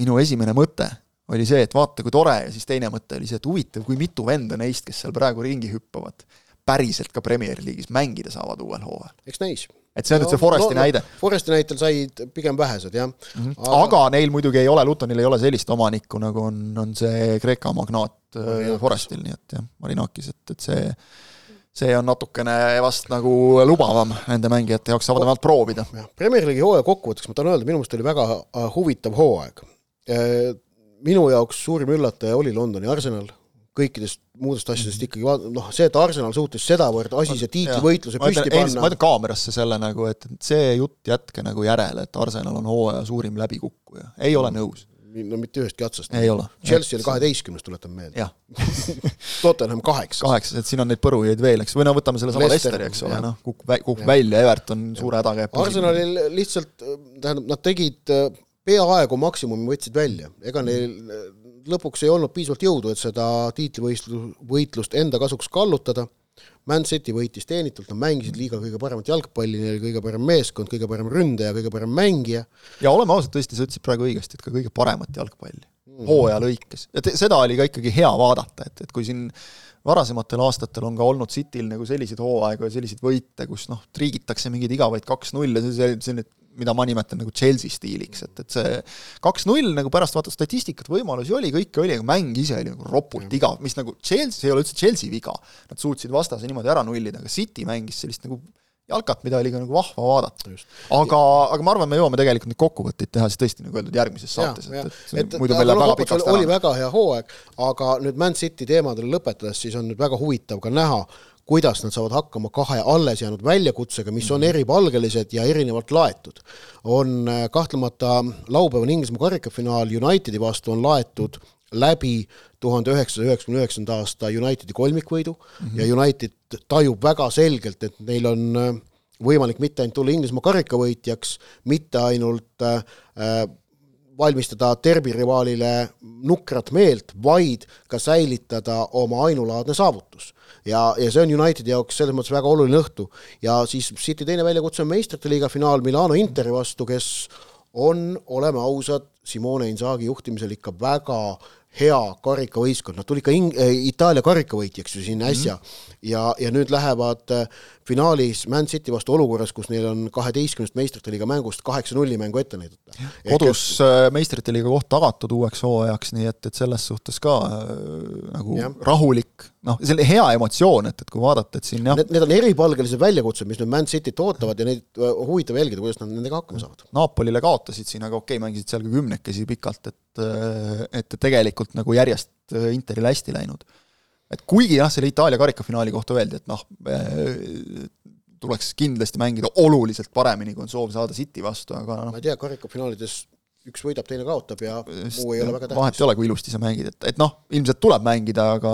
minu 0.00 0.18
esimene 0.22 0.56
mõte 0.56 0.88
oli 1.32 1.46
see, 1.48 1.62
et 1.64 1.76
vaata, 1.76 2.04
kui 2.04 2.12
tore, 2.12 2.34
ja 2.46 2.48
siis 2.52 2.66
teine 2.68 2.90
mõte 2.92 3.16
oli 3.16 3.28
see, 3.28 3.38
et 3.40 3.46
huvitav, 3.48 3.86
kui 3.86 3.96
mitu 4.00 4.26
venda 4.26 4.58
neist, 4.60 4.84
kes 4.88 5.04
seal 5.04 5.14
praegu 5.16 5.44
ringi 5.44 5.70
hüppavad, 5.72 6.26
päriselt 6.68 7.12
ka 7.14 7.22
Premier 7.24 7.62
League'is 7.62 7.92
mängida 7.94 8.32
saavad 8.34 8.60
uuel 8.64 8.84
hooajal. 8.84 9.14
eks 9.28 9.40
näis 9.44 9.68
et 9.96 10.08
see 10.08 10.16
on 10.16 10.22
nüüd 10.22 10.28
no, 10.28 10.32
see 10.32 10.40
Foresti 10.40 10.74
no, 10.74 10.80
näide. 10.80 11.02
Foresti 11.20 11.54
näitel 11.54 11.80
said 11.80 12.24
pigem 12.34 12.58
vähesed, 12.58 12.94
jah 12.94 13.10
mm. 13.10 13.34
-hmm. 13.34 13.58
Aga... 13.58 13.82
aga 13.84 14.04
neil 14.16 14.32
muidugi 14.34 14.62
ei 14.62 14.68
ole, 14.68 14.84
Lutonil 14.88 15.18
ei 15.18 15.28
ole 15.28 15.38
sellist 15.42 15.70
omanikku, 15.70 16.20
nagu 16.22 16.46
on, 16.48 16.64
on 16.78 16.96
see 16.96 17.38
Kreeka 17.42 17.72
magnaat 17.76 18.18
Marinakis. 18.36 18.80
Forestil, 18.80 19.20
nii 19.20 19.36
et 19.36 19.58
jah, 19.58 19.68
Marinakis, 19.84 20.32
et, 20.32 20.56
et 20.56 20.60
see 20.70 20.80
see 21.72 21.92
on 21.96 22.04
natukene 22.04 22.54
vast 22.84 23.08
nagu 23.08 23.30
lubavam 23.64 24.10
nende 24.28 24.50
mängijate 24.52 24.92
jaoks, 24.92 25.06
saavad 25.08 25.24
vähemalt 25.24 25.44
proovida. 25.44 25.86
Premier 26.16 26.44
League'i 26.44 26.64
hooaja 26.64 26.84
kokkuvõtteks 26.84 27.30
ma 27.30 27.36
tahan 27.36 27.54
öelda, 27.54 27.68
minu 27.68 27.80
meelest 27.80 27.96
oli 27.96 28.04
väga 28.04 28.26
äh, 28.36 28.66
huvitav 28.74 29.16
hooaeg. 29.16 29.62
Äh, 30.12 30.50
minu 31.06 31.24
jaoks 31.32 31.62
suurim 31.64 31.94
üllataja 31.96 32.36
oli 32.36 32.52
Londoni 32.52 32.90
Arsenal, 32.92 33.30
kõikidest 33.76 34.20
muudest 34.42 34.68
asjadest 34.72 34.98
mhm. 34.98 35.08
ikkagi 35.08 35.26
vaat-, 35.26 35.48
noh, 35.54 35.72
see, 35.74 35.88
et 35.88 35.98
Arsenal 35.98 36.32
suutis 36.36 36.64
sedavõrd 36.68 37.14
asise 37.22 37.48
tiitlivõitluse 37.52 38.20
püsti 38.20 38.52
panna. 38.52 38.84
ma 38.84 38.90
ütlen 38.90 39.00
kaamerasse 39.00 39.54
selle 39.54 39.78
nagu, 39.80 40.06
et 40.10 40.26
see 40.44 40.72
jutt 40.76 41.12
jätke 41.12 41.44
nagu 41.46 41.64
järele, 41.66 42.06
et 42.06 42.22
Arsenal 42.24 42.58
on 42.60 42.68
hooaja 42.68 43.04
suurim 43.08 43.38
läbikukkuja, 43.40 44.12
ei 44.28 44.36
ole 44.36 44.52
nõus. 44.54 44.86
no 45.12 45.36
mitte 45.40 45.60
ühestki 45.60 45.84
otsast. 45.84 46.14
ei 46.16 46.28
ole. 46.32 46.44
Chelsea 46.64 46.98
oli 46.98 47.04
kaheteistkümnes, 47.04 47.64
tuletan 47.64 47.92
meelde. 47.96 48.28
Tottenham 49.42 49.82
kaheksas. 49.84 50.24
kaheksas, 50.24 50.62
et 50.62 50.68
siin 50.68 50.84
on 50.84 50.92
neid 50.92 51.00
põrujaid 51.04 51.40
veel, 51.40 51.64
eks, 51.64 51.76
või 51.76 51.88
no 51.88 51.96
võtame 51.96 52.20
sellesama 52.20 52.52
Lesteri, 52.52 52.88
eks 52.92 53.04
ole, 53.08 53.20
noh, 53.24 53.36
kukub, 53.44 53.68
kukub 53.84 54.06
välja, 54.08 54.40
Everton 54.44 54.90
suure 54.98 55.20
hädaga 55.20 55.46
jääb 55.46 55.60
Arsenalil 55.64 56.16
lihtsalt, 56.36 56.74
tähendab, 57.20 57.44
nad 57.52 57.64
tegid 57.64 58.12
äh, 58.12 58.28
peaaegu 58.68 59.18
maksimumi 59.20 59.68
võtsid 59.72 59.96
välja, 59.96 60.32
ega 60.48 60.64
neil 60.64 60.98
lõpuks 61.68 62.04
ei 62.06 62.10
olnud 62.12 62.32
piisavalt 62.34 62.64
jõudu, 62.66 62.92
et 62.92 63.00
seda 63.00 63.26
tiitlivõistlust, 63.56 64.42
võitlust 64.48 64.96
enda 64.98 65.20
kasuks 65.22 65.50
kallutada. 65.52 66.06
Man 66.66 66.86
City 66.88 67.12
võitis 67.14 67.44
teenitult, 67.46 67.90
nad 67.90 67.98
mängisid 68.00 68.38
liiga 68.38 68.56
kõige 68.58 68.78
paremat 68.80 69.10
jalgpalli, 69.10 69.58
neil 69.60 69.80
kõige 69.82 70.00
parem 70.02 70.22
meeskond, 70.26 70.70
kõige 70.70 70.88
parem 70.90 71.10
ründaja, 71.12 71.52
kõige 71.56 71.70
parem 71.74 71.92
mängija. 71.92 72.44
ja 72.80 72.90
oleme 72.90 73.12
ausad, 73.14 73.34
tõesti, 73.34 73.58
sa 73.58 73.66
ütlesid 73.66 73.84
praegu 73.84 74.06
õigesti, 74.08 74.38
et 74.38 74.44
ka 74.46 74.54
kõige 74.54 74.72
paremat 74.74 75.12
jalgpalli 75.18 75.66
mm. 75.92 76.06
hooaja 76.08 76.38
lõikes. 76.42 76.86
te, 77.02 77.14
seda 77.18 77.38
oli 77.42 77.58
ka 77.58 77.66
ikkagi 77.68 77.92
hea 77.94 78.10
vaadata, 78.18 78.66
et, 78.70 78.84
et 78.86 78.94
kui 78.94 79.04
siin 79.06 79.26
varasematel 79.86 80.42
aastatel 80.44 80.86
on 80.88 80.98
ka 80.98 81.06
olnud 81.06 81.32
Cityl 81.32 81.66
nagu 81.70 81.86
selliseid 81.88 82.20
hooaegu 82.22 82.66
ja 82.66 82.74
selliseid 82.74 83.02
võite, 83.02 83.46
kus 83.50 83.68
noh, 83.72 83.82
triigitakse 83.94 84.52
mingeid 84.54 84.74
igavaid 84.76 85.06
kaks-null 85.08 85.58
ja 85.58 85.64
see, 85.64 85.74
see, 85.78 85.98
see, 86.06 86.26
mida 86.58 86.74
ma 86.76 86.86
nimetan 86.88 87.20
nagu 87.22 87.32
Chelsea 87.34 87.72
stiiliks, 87.72 88.24
et, 88.26 88.42
et 88.44 88.56
see 88.56 88.78
kaks-null 89.24 89.72
nagu 89.76 89.92
pärast 89.92 90.16
vaatad 90.16 90.34
statistikat, 90.34 90.90
võimalusi 90.92 91.34
oli, 91.36 91.52
kõike 91.54 91.84
oli, 91.84 91.96
aga 91.98 92.06
mäng 92.08 92.36
ise 92.42 92.58
oli 92.58 92.72
nagu 92.74 92.88
ropult 92.90 93.32
igav, 93.38 93.60
mis 93.64 93.78
nagu 93.78 93.96
Chelsea, 94.00 94.38
see 94.38 94.50
ei 94.50 94.56
ole 94.56 94.64
üldse 94.64 94.76
Chelsea 94.78 95.12
viga. 95.12 95.34
Nad 95.70 95.80
suutsid 95.80 96.12
vastase 96.12 96.48
niimoodi 96.48 96.72
ära 96.72 96.84
nullida, 96.86 97.22
aga 97.22 97.32
City 97.32 97.66
mängis 97.68 98.02
sellist 98.04 98.26
nagu 98.26 98.40
jalkat, 98.90 99.22
mida 99.24 99.38
oli 99.38 99.52
ka 99.52 99.60
nagu 99.62 99.74
vahva 99.74 100.06
vaadata. 100.08 100.52
aga, 100.96 101.18
aga 101.54 101.64
ma 101.64 101.74
arvan, 101.74 101.90
me 101.90 101.98
jõuame 102.00 102.18
tegelikult 102.20 102.50
neid 102.50 102.60
kokkuvõtteid 102.60 103.12
teha 103.14 103.28
siis 103.30 103.40
tõesti, 103.40 103.66
nagu 103.66 103.78
öeldud, 103.78 103.98
järgmises 103.98 104.34
saates, 104.36 104.68
et, 104.68 104.98
et, 105.14 105.20
et 105.22 105.36
muidu 105.40 105.56
meil 105.56 105.70
läheb 105.70 105.82
väga 105.84 105.98
pikaks 106.02 106.26
ära. 106.26 106.34
oli 106.36 106.48
väga 106.50 106.72
hea 106.80 106.88
hooaeg, 106.92 107.36
aga 107.68 107.92
nüüd 108.04 108.18
Man 108.22 108.38
City 108.38 108.66
teemadele 108.68 109.12
lõpetades, 109.14 109.60
siis 109.62 109.76
on 109.78 109.86
nüüd 109.90 110.00
väga 110.02 110.18
huvitav 110.20 110.60
ka 110.62 110.72
näha, 110.72 111.04
kuidas 111.46 111.82
nad 111.84 111.94
saavad 111.94 112.12
hakkama 112.12 112.50
kahe 112.50 112.82
alles 112.86 113.22
jäänud 113.22 113.42
väljakutsega, 113.44 114.12
mis 114.12 114.30
on 114.30 114.40
mhm. 114.40 114.48
eripalgelised 114.48 115.32
ja 115.32 115.44
erinevalt 115.44 115.90
laetud. 115.90 116.38
on 116.84 117.28
äh, 117.28 117.50
kahtlemata 117.50 118.24
laupäevane 118.48 118.92
Inglismaa 118.92 119.18
karikafinaal 119.18 119.88
Unitedi 120.02 120.40
vastu 120.40 120.72
on 120.72 120.82
laetud 120.82 121.38
läbi 121.72 122.28
tuhande 122.60 122.92
üheksasaja 122.92 123.26
üheksakümne 123.26 123.60
üheksanda 123.62 123.94
aasta 123.94 124.26
Unitedi 124.26 124.72
kolmikvõidu 124.72 125.32
mm 125.32 125.68
-hmm. 125.68 125.80
ja 125.80 125.94
United 125.94 126.32
tajub 126.68 127.02
väga 127.02 127.30
selgelt, 127.30 127.82
et 127.82 128.00
neil 128.00 128.26
on 128.26 128.56
äh, 128.56 128.74
võimalik 129.22 129.58
mitte 129.58 129.82
ainult 129.82 129.94
tulla 129.94 130.10
Inglismaa 130.10 130.44
karikavõitjaks, 130.50 131.38
mitte 131.64 131.98
ainult 131.98 132.62
äh, 132.62 132.84
valmistada 134.22 134.72
derbirivaalile 134.84 135.72
nukrat 136.28 136.70
meelt, 136.74 137.14
vaid 137.24 137.66
ka 137.90 137.98
säilitada 137.98 138.84
oma 138.98 139.26
ainulaadne 139.26 139.74
saavutus. 139.74 140.32
ja, 140.64 140.94
ja 140.98 141.10
see 141.10 141.22
on 141.24 141.32
Unitedi 141.40 141.72
jaoks 141.74 141.96
selles 141.98 142.14
mõttes 142.14 142.34
väga 142.34 142.48
oluline 142.48 142.78
õhtu. 142.78 143.08
ja 143.42 143.62
siis 143.66 143.92
City 143.98 144.24
teine 144.24 144.44
väljakutse 144.46 144.84
on 144.84 144.92
meistrite 144.92 145.28
liiga 145.28 145.48
finaal 145.48 145.82
Milano 145.82 146.14
Interi 146.14 146.52
vastu, 146.52 146.86
kes 146.86 147.08
on, 147.72 148.12
oleme 148.26 148.60
ausad, 148.60 149.08
Simone 149.24 149.68
Inzaghi 149.70 150.06
juhtimisel 150.10 150.50
ikka 150.56 150.74
väga 150.80 151.18
hea 151.78 152.00
karikavõistkond, 152.24 152.98
nad 153.00 153.08
tulid 153.08 153.24
ka 153.24 153.32
Ing-, 153.32 153.54
äh, 153.56 153.72
Itaalia 153.88 154.22
karikavõitjaks 154.24 154.98
ju 154.98 155.04
siin 155.06 155.22
äsja 155.24 155.54
mm 155.56 155.62
-hmm. 155.62 155.98
ja, 156.10 156.24
ja 156.38 156.50
nüüd 156.52 156.70
lähevad 156.70 157.30
äh, 157.30 157.46
finaalis 157.88 158.44
Man 158.50 158.68
City 158.70 158.92
vastu 158.94 159.14
olukorras, 159.16 159.52
kus 159.56 159.70
neil 159.72 159.86
on 159.90 160.04
kaheteistkümnest 160.14 160.76
meistrite 160.78 161.12
liiga 161.14 161.28
mängust 161.28 161.64
kaheksa-nulli 161.66 162.18
mängu 162.20 162.40
ette 162.40 162.60
näidata. 162.60 162.96
kodus 163.28 163.62
et... 163.78 163.86
Äh, 163.86 164.06
meistrite 164.14 164.54
liiga 164.54 164.70
koht 164.70 164.88
tagatud 164.92 165.34
uueks 165.38 165.64
hooajaks, 165.66 166.14
nii 166.16 166.28
et, 166.30 166.40
et 166.50 166.60
selles 166.62 166.86
suhtes 166.92 167.20
ka 167.22 167.38
äh, 167.48 167.64
nagu 168.34 168.58
ja. 168.58 168.70
rahulik, 168.86 169.48
noh, 169.68 169.80
selline 169.82 170.08
hea 170.08 170.28
emotsioon, 170.38 170.90
et, 170.92 171.04
et 171.06 171.12
kui 171.12 171.22
vaadata, 171.22 171.62
et 171.62 171.72
siin 171.72 171.90
jah 171.90 171.98
Need, 172.02 172.24
on 172.24 172.34
eripalgelised 172.34 173.00
väljakutsed, 173.00 173.48
mis 173.50 173.60
nüüd 173.62 173.72
Man 173.72 173.88
Cityt 173.90 174.20
ootavad 174.24 174.58
ja 174.58 174.68
neid 174.68 175.00
huvitav 175.00 175.58
jälgida, 175.60 175.82
kuidas 175.84 176.00
nad 176.02 176.10
nendega 176.12 176.40
hakkama 176.40 176.62
saavad. 176.62 176.86
Napolile 176.96 177.42
kaotasid 177.44 177.88
siin, 177.88 178.06
aga 178.06 178.18
okei 178.18 178.36
okay,, 178.36 178.44
mängisid 178.46 178.72
seal 178.72 178.84
ka 178.86 178.94
kümnekesi 178.96 179.46
pikalt, 179.48 179.92
et 179.92 180.02
et 180.92 181.16
tegelikult 181.20 181.76
nagu 181.78 181.94
järjest 181.96 182.30
äh, 182.56 182.72
Interil 182.74 183.08
hästi 183.08 183.34
läinud. 183.34 183.64
Et 184.32 184.46
kuigi 184.48 184.78
jah, 184.78 184.90
selle 184.92 185.10
Itaalia 185.12 185.40
karikafinaali 185.40 185.92
kohta 185.94 186.16
öeldi, 186.16 186.40
et 186.40 186.48
noh, 186.50 186.64
äh, 186.88 187.84
tuleks 188.42 188.72
kindlasti 188.78 189.20
mängida 189.22 189.50
oluliselt 189.62 190.10
paremini, 190.14 190.56
kui 190.56 190.64
on 190.64 190.72
soov 190.72 190.90
saada 190.94 191.14
City 191.16 191.44
vastu, 191.44 191.76
aga 191.78 192.00
noh 192.06 192.14
ma 192.14 192.20
ei 192.20 192.26
tea, 192.26 192.34
karikafinaalides 192.40 193.20
üks 193.70 193.84
võidab, 193.86 194.08
teine 194.08 194.24
kaotab 194.26 194.64
ja 194.64 194.80
muu 194.82 195.36
ei 195.36 195.42
ole 195.44 195.52
väga 195.54 195.68
tähtis. 195.68 195.78
vahet 195.78 196.00
ei 196.00 196.06
ole, 196.08 196.16
kui 196.18 196.26
ilusti 196.26 196.50
sa 196.50 196.58
mängid, 196.62 196.88
et, 196.90 196.98
et 197.12 197.20
noh, 197.20 197.36
ilmselt 197.54 197.78
tuleb 197.84 198.02
mängida, 198.08 198.48
aga 198.56 198.72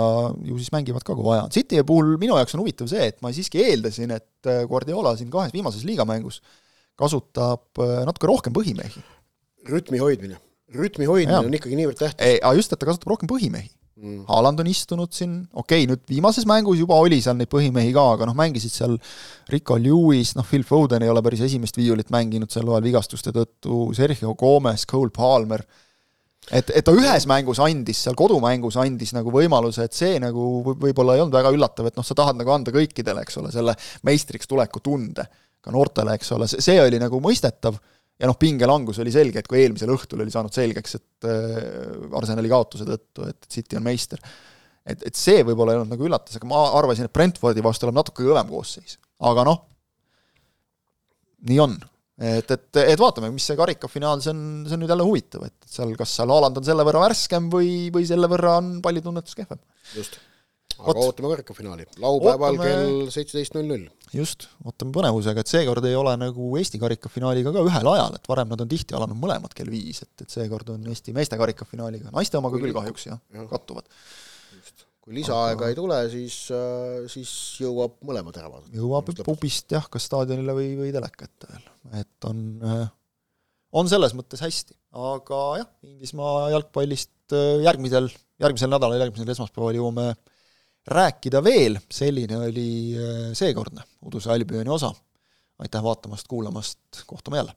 ju 0.49 0.57
siis 0.57 0.73
mängivad 0.73 1.05
ka, 1.05 1.13
kui 1.19 1.27
vaja 1.27 1.45
on. 1.45 1.53
City 1.53 1.83
puhul 1.85 2.15
minu 2.23 2.39
jaoks 2.39 2.57
on 2.57 2.65
huvitav 2.65 2.89
see, 2.89 3.11
et 3.13 3.21
ma 3.25 3.35
siiski 3.37 3.61
eeldasin, 3.67 4.17
et 4.17 4.49
äh, 4.49 4.63
Guardiola 4.71 5.13
siin 5.19 5.29
kahes 5.33 5.53
viimases 5.53 5.85
liigamängus 5.85 6.41
kasutab 6.99 7.79
natuke 8.09 8.27
rohkem 8.27 8.55
põhimehi. 8.57 9.05
rütmi 9.69 10.01
hoidmine 10.03 10.41
rütmi 10.75 11.07
hoidmine 11.09 11.37
ja. 11.37 11.45
on 11.45 11.55
ikkagi 11.55 11.77
niivõrd 11.79 12.01
tähtis. 12.01 12.41
aga 12.41 12.55
just, 12.59 12.73
et 12.73 12.81
ta 12.81 12.89
kasutab 12.89 13.13
rohkem 13.13 13.31
põhimehi 13.31 13.71
mm.. 13.99 14.23
Haaland 14.29 14.63
on 14.63 14.71
istunud 14.71 15.13
siin, 15.15 15.35
okei 15.53 15.85
okay,, 15.85 15.89
nüüd 15.91 16.05
viimases 16.11 16.47
mängus 16.49 16.81
juba 16.81 16.99
oli 17.03 17.21
seal 17.25 17.37
neid 17.39 17.51
põhimehi 17.53 17.93
ka, 17.97 18.05
aga 18.17 18.29
noh, 18.29 18.37
mängisid 18.39 18.75
seal 18.75 18.97
Rico 19.53 19.79
Lewis, 19.81 20.35
noh, 20.39 20.47
Phil 20.47 20.65
Foden 20.67 21.05
ei 21.05 21.13
ole 21.13 21.23
päris 21.25 21.43
esimest 21.49 21.79
viiulit 21.81 22.13
mänginud 22.15 22.53
sel 22.55 22.69
hooajal 22.69 22.87
vigastuste 22.87 23.35
tõttu, 23.35 23.89
Sergio 23.97 24.35
Gomez, 24.39 24.87
Cole 24.89 25.13
Palmer, 25.15 25.65
et, 26.51 26.71
et 26.71 26.87
ta 26.87 26.95
ühes 26.97 27.29
mängus 27.31 27.61
andis, 27.65 28.05
seal 28.07 28.17
kodumängus 28.19 28.79
andis 28.81 29.13
nagu 29.17 29.35
võimaluse, 29.35 29.89
et 29.89 29.97
see 29.97 30.17
nagu 30.23 30.49
võib-olla 30.71 31.17
ei 31.17 31.25
olnud 31.25 31.37
väga 31.37 31.53
üllatav, 31.57 31.91
et 31.91 31.99
noh, 31.99 32.07
sa 32.07 32.17
tahad 32.19 32.39
nagu 32.41 32.55
anda 32.55 32.75
kõikidele, 32.75 33.27
eks 33.27 33.43
ole, 33.43 33.53
selle 33.55 33.77
meistriks 34.09 34.51
tuleku 34.51 34.83
tunde, 34.85 35.27
ka 35.65 35.75
noortele, 35.75 36.15
eks 36.17 36.37
ole, 36.37 36.49
see 36.51 36.79
oli 36.81 37.01
nagu 37.03 37.21
mõistetav 37.23 37.77
ja 38.19 38.29
noh, 38.29 38.39
pingelangus 38.39 38.99
oli 39.03 39.13
selge, 39.15 39.43
et 39.43 39.51
kui 39.51 39.61
eelmisel 39.63 39.93
õhtul 39.95 40.25
oli 40.25 40.33
saanud 40.35 40.55
selgeks, 40.55 40.97
et 40.99 41.29
äh, 41.29 41.59
Arsenali 42.19 42.51
kaotuse 42.51 42.87
tõttu, 42.89 43.27
et 43.31 43.51
City 43.51 43.79
on 43.79 43.87
meister, 43.87 44.23
et, 44.85 45.05
et 45.11 45.19
see 45.19 45.45
võib-olla 45.47 45.75
ei 45.75 45.81
olnud 45.81 45.95
nagu 45.95 46.09
üllatus, 46.09 46.39
aga 46.39 46.51
ma 46.51 46.65
arvasin, 46.81 47.09
et 47.09 47.15
Brentfordi 47.15 47.65
vastu 47.65 47.87
tuleb 47.87 48.01
natuke 48.01 48.27
kõvem 48.27 48.51
koosseis. 48.51 48.99
aga 49.29 49.47
noh, 49.47 49.63
nii 51.49 51.61
on. 51.63 51.77
et, 52.19 52.51
et, 52.51 52.81
et 52.83 52.99
vaatame, 52.99 53.31
mis 53.35 53.47
see 53.47 53.59
karikafinaal, 53.59 54.23
see 54.25 54.35
on, 54.35 54.41
see 54.67 54.75
on 54.75 54.83
nüüd 54.83 54.95
jälle 54.95 55.07
huvitav, 55.07 55.47
et 55.47 55.71
seal, 55.71 55.95
kas 55.99 56.17
seal 56.19 56.35
Haaland 56.35 56.59
on 56.59 56.67
selle 56.67 56.87
võrra 56.87 57.07
värskem 57.07 57.47
või, 57.53 57.93
või 57.95 58.09
selle 58.09 58.31
võrra 58.31 58.59
on 58.59 58.79
pallitunnetus 58.83 59.39
kehvem. 59.39 59.63
just 59.95 60.19
aga 60.79 60.93
Ot. 60.93 61.01
ootame 61.09 61.31
karikafinaali, 61.33 61.87
laupäeval 62.03 62.55
ootame... 62.55 62.69
kell 62.69 63.11
seitseteist 63.15 63.57
null 63.57 63.71
null. 63.73 63.87
just, 64.15 64.47
ootame 64.65 64.95
põnevusega, 64.95 65.43
et 65.43 65.51
seekord 65.51 65.87
ei 65.89 65.97
ole 65.99 66.15
nagu 66.21 66.51
Eesti 66.61 66.81
karikafinaaliga 66.83 67.53
ka 67.55 67.65
ühel 67.67 67.91
ajal, 67.95 68.15
et 68.19 68.31
varem 68.31 68.53
nad 68.53 68.63
on 68.63 68.71
tihti 68.71 68.97
alanud 68.99 69.19
mõlemad 69.19 69.55
kell 69.59 69.71
viis, 69.73 70.05
et, 70.07 70.15
et 70.23 70.37
seekord 70.39 70.71
on 70.77 70.87
Eesti 70.93 71.15
meeste 71.17 71.39
karikafinaaliga, 71.41 72.13
naiste 72.15 72.39
omaga 72.39 72.61
küll 72.63 72.77
kahjuks 72.77 73.09
jah 73.09 73.19
ja., 73.35 73.47
kattuvad. 73.51 73.91
kui 75.03 75.19
lisaaega 75.19 75.65
aga... 75.65 75.73
ei 75.73 75.79
tule, 75.81 75.99
siis, 76.15 76.39
äh, 76.55 77.11
siis 77.11 77.35
jõuab 77.65 77.99
mõlemad 78.07 78.39
ära 78.39 78.53
vaadata. 78.53 78.79
jõuab 78.79 79.11
pubist 79.27 79.75
jah, 79.75 79.91
kas 79.91 80.07
staadionile 80.07 80.55
või, 80.61 80.71
või 80.79 80.95
teleka 80.95 81.27
ette 81.27 81.51
veel, 81.51 81.69
et 82.05 82.31
on, 82.31 82.47
äh, 82.63 82.87
on 83.83 83.91
selles 83.91 84.15
mõttes 84.15 84.47
hästi, 84.47 84.79
aga 84.95 85.45
jah, 85.65 85.75
Inglismaa 85.91 86.49
jalgpallist 86.55 87.35
äh, 87.35 87.59
järgmisel, 87.67 88.13
järgmisel 88.39 88.77
nädalal, 88.79 89.03
järgmisel 89.03 89.35
esmaspäeval 89.35 89.83
jõuame 89.83 90.13
rääkida 90.87 91.45
veel, 91.45 91.79
selline 91.91 92.37
oli 92.37 92.97
äh, 92.97 93.31
seekordne 93.33 93.83
Uduse 94.07 94.33
Albioni 94.33 94.71
osa. 94.71 94.95
aitäh 95.59 95.83
vaatamast, 95.83 96.29
kuulamast, 96.29 96.79
kohtume 97.07 97.37
jälle! 97.37 97.53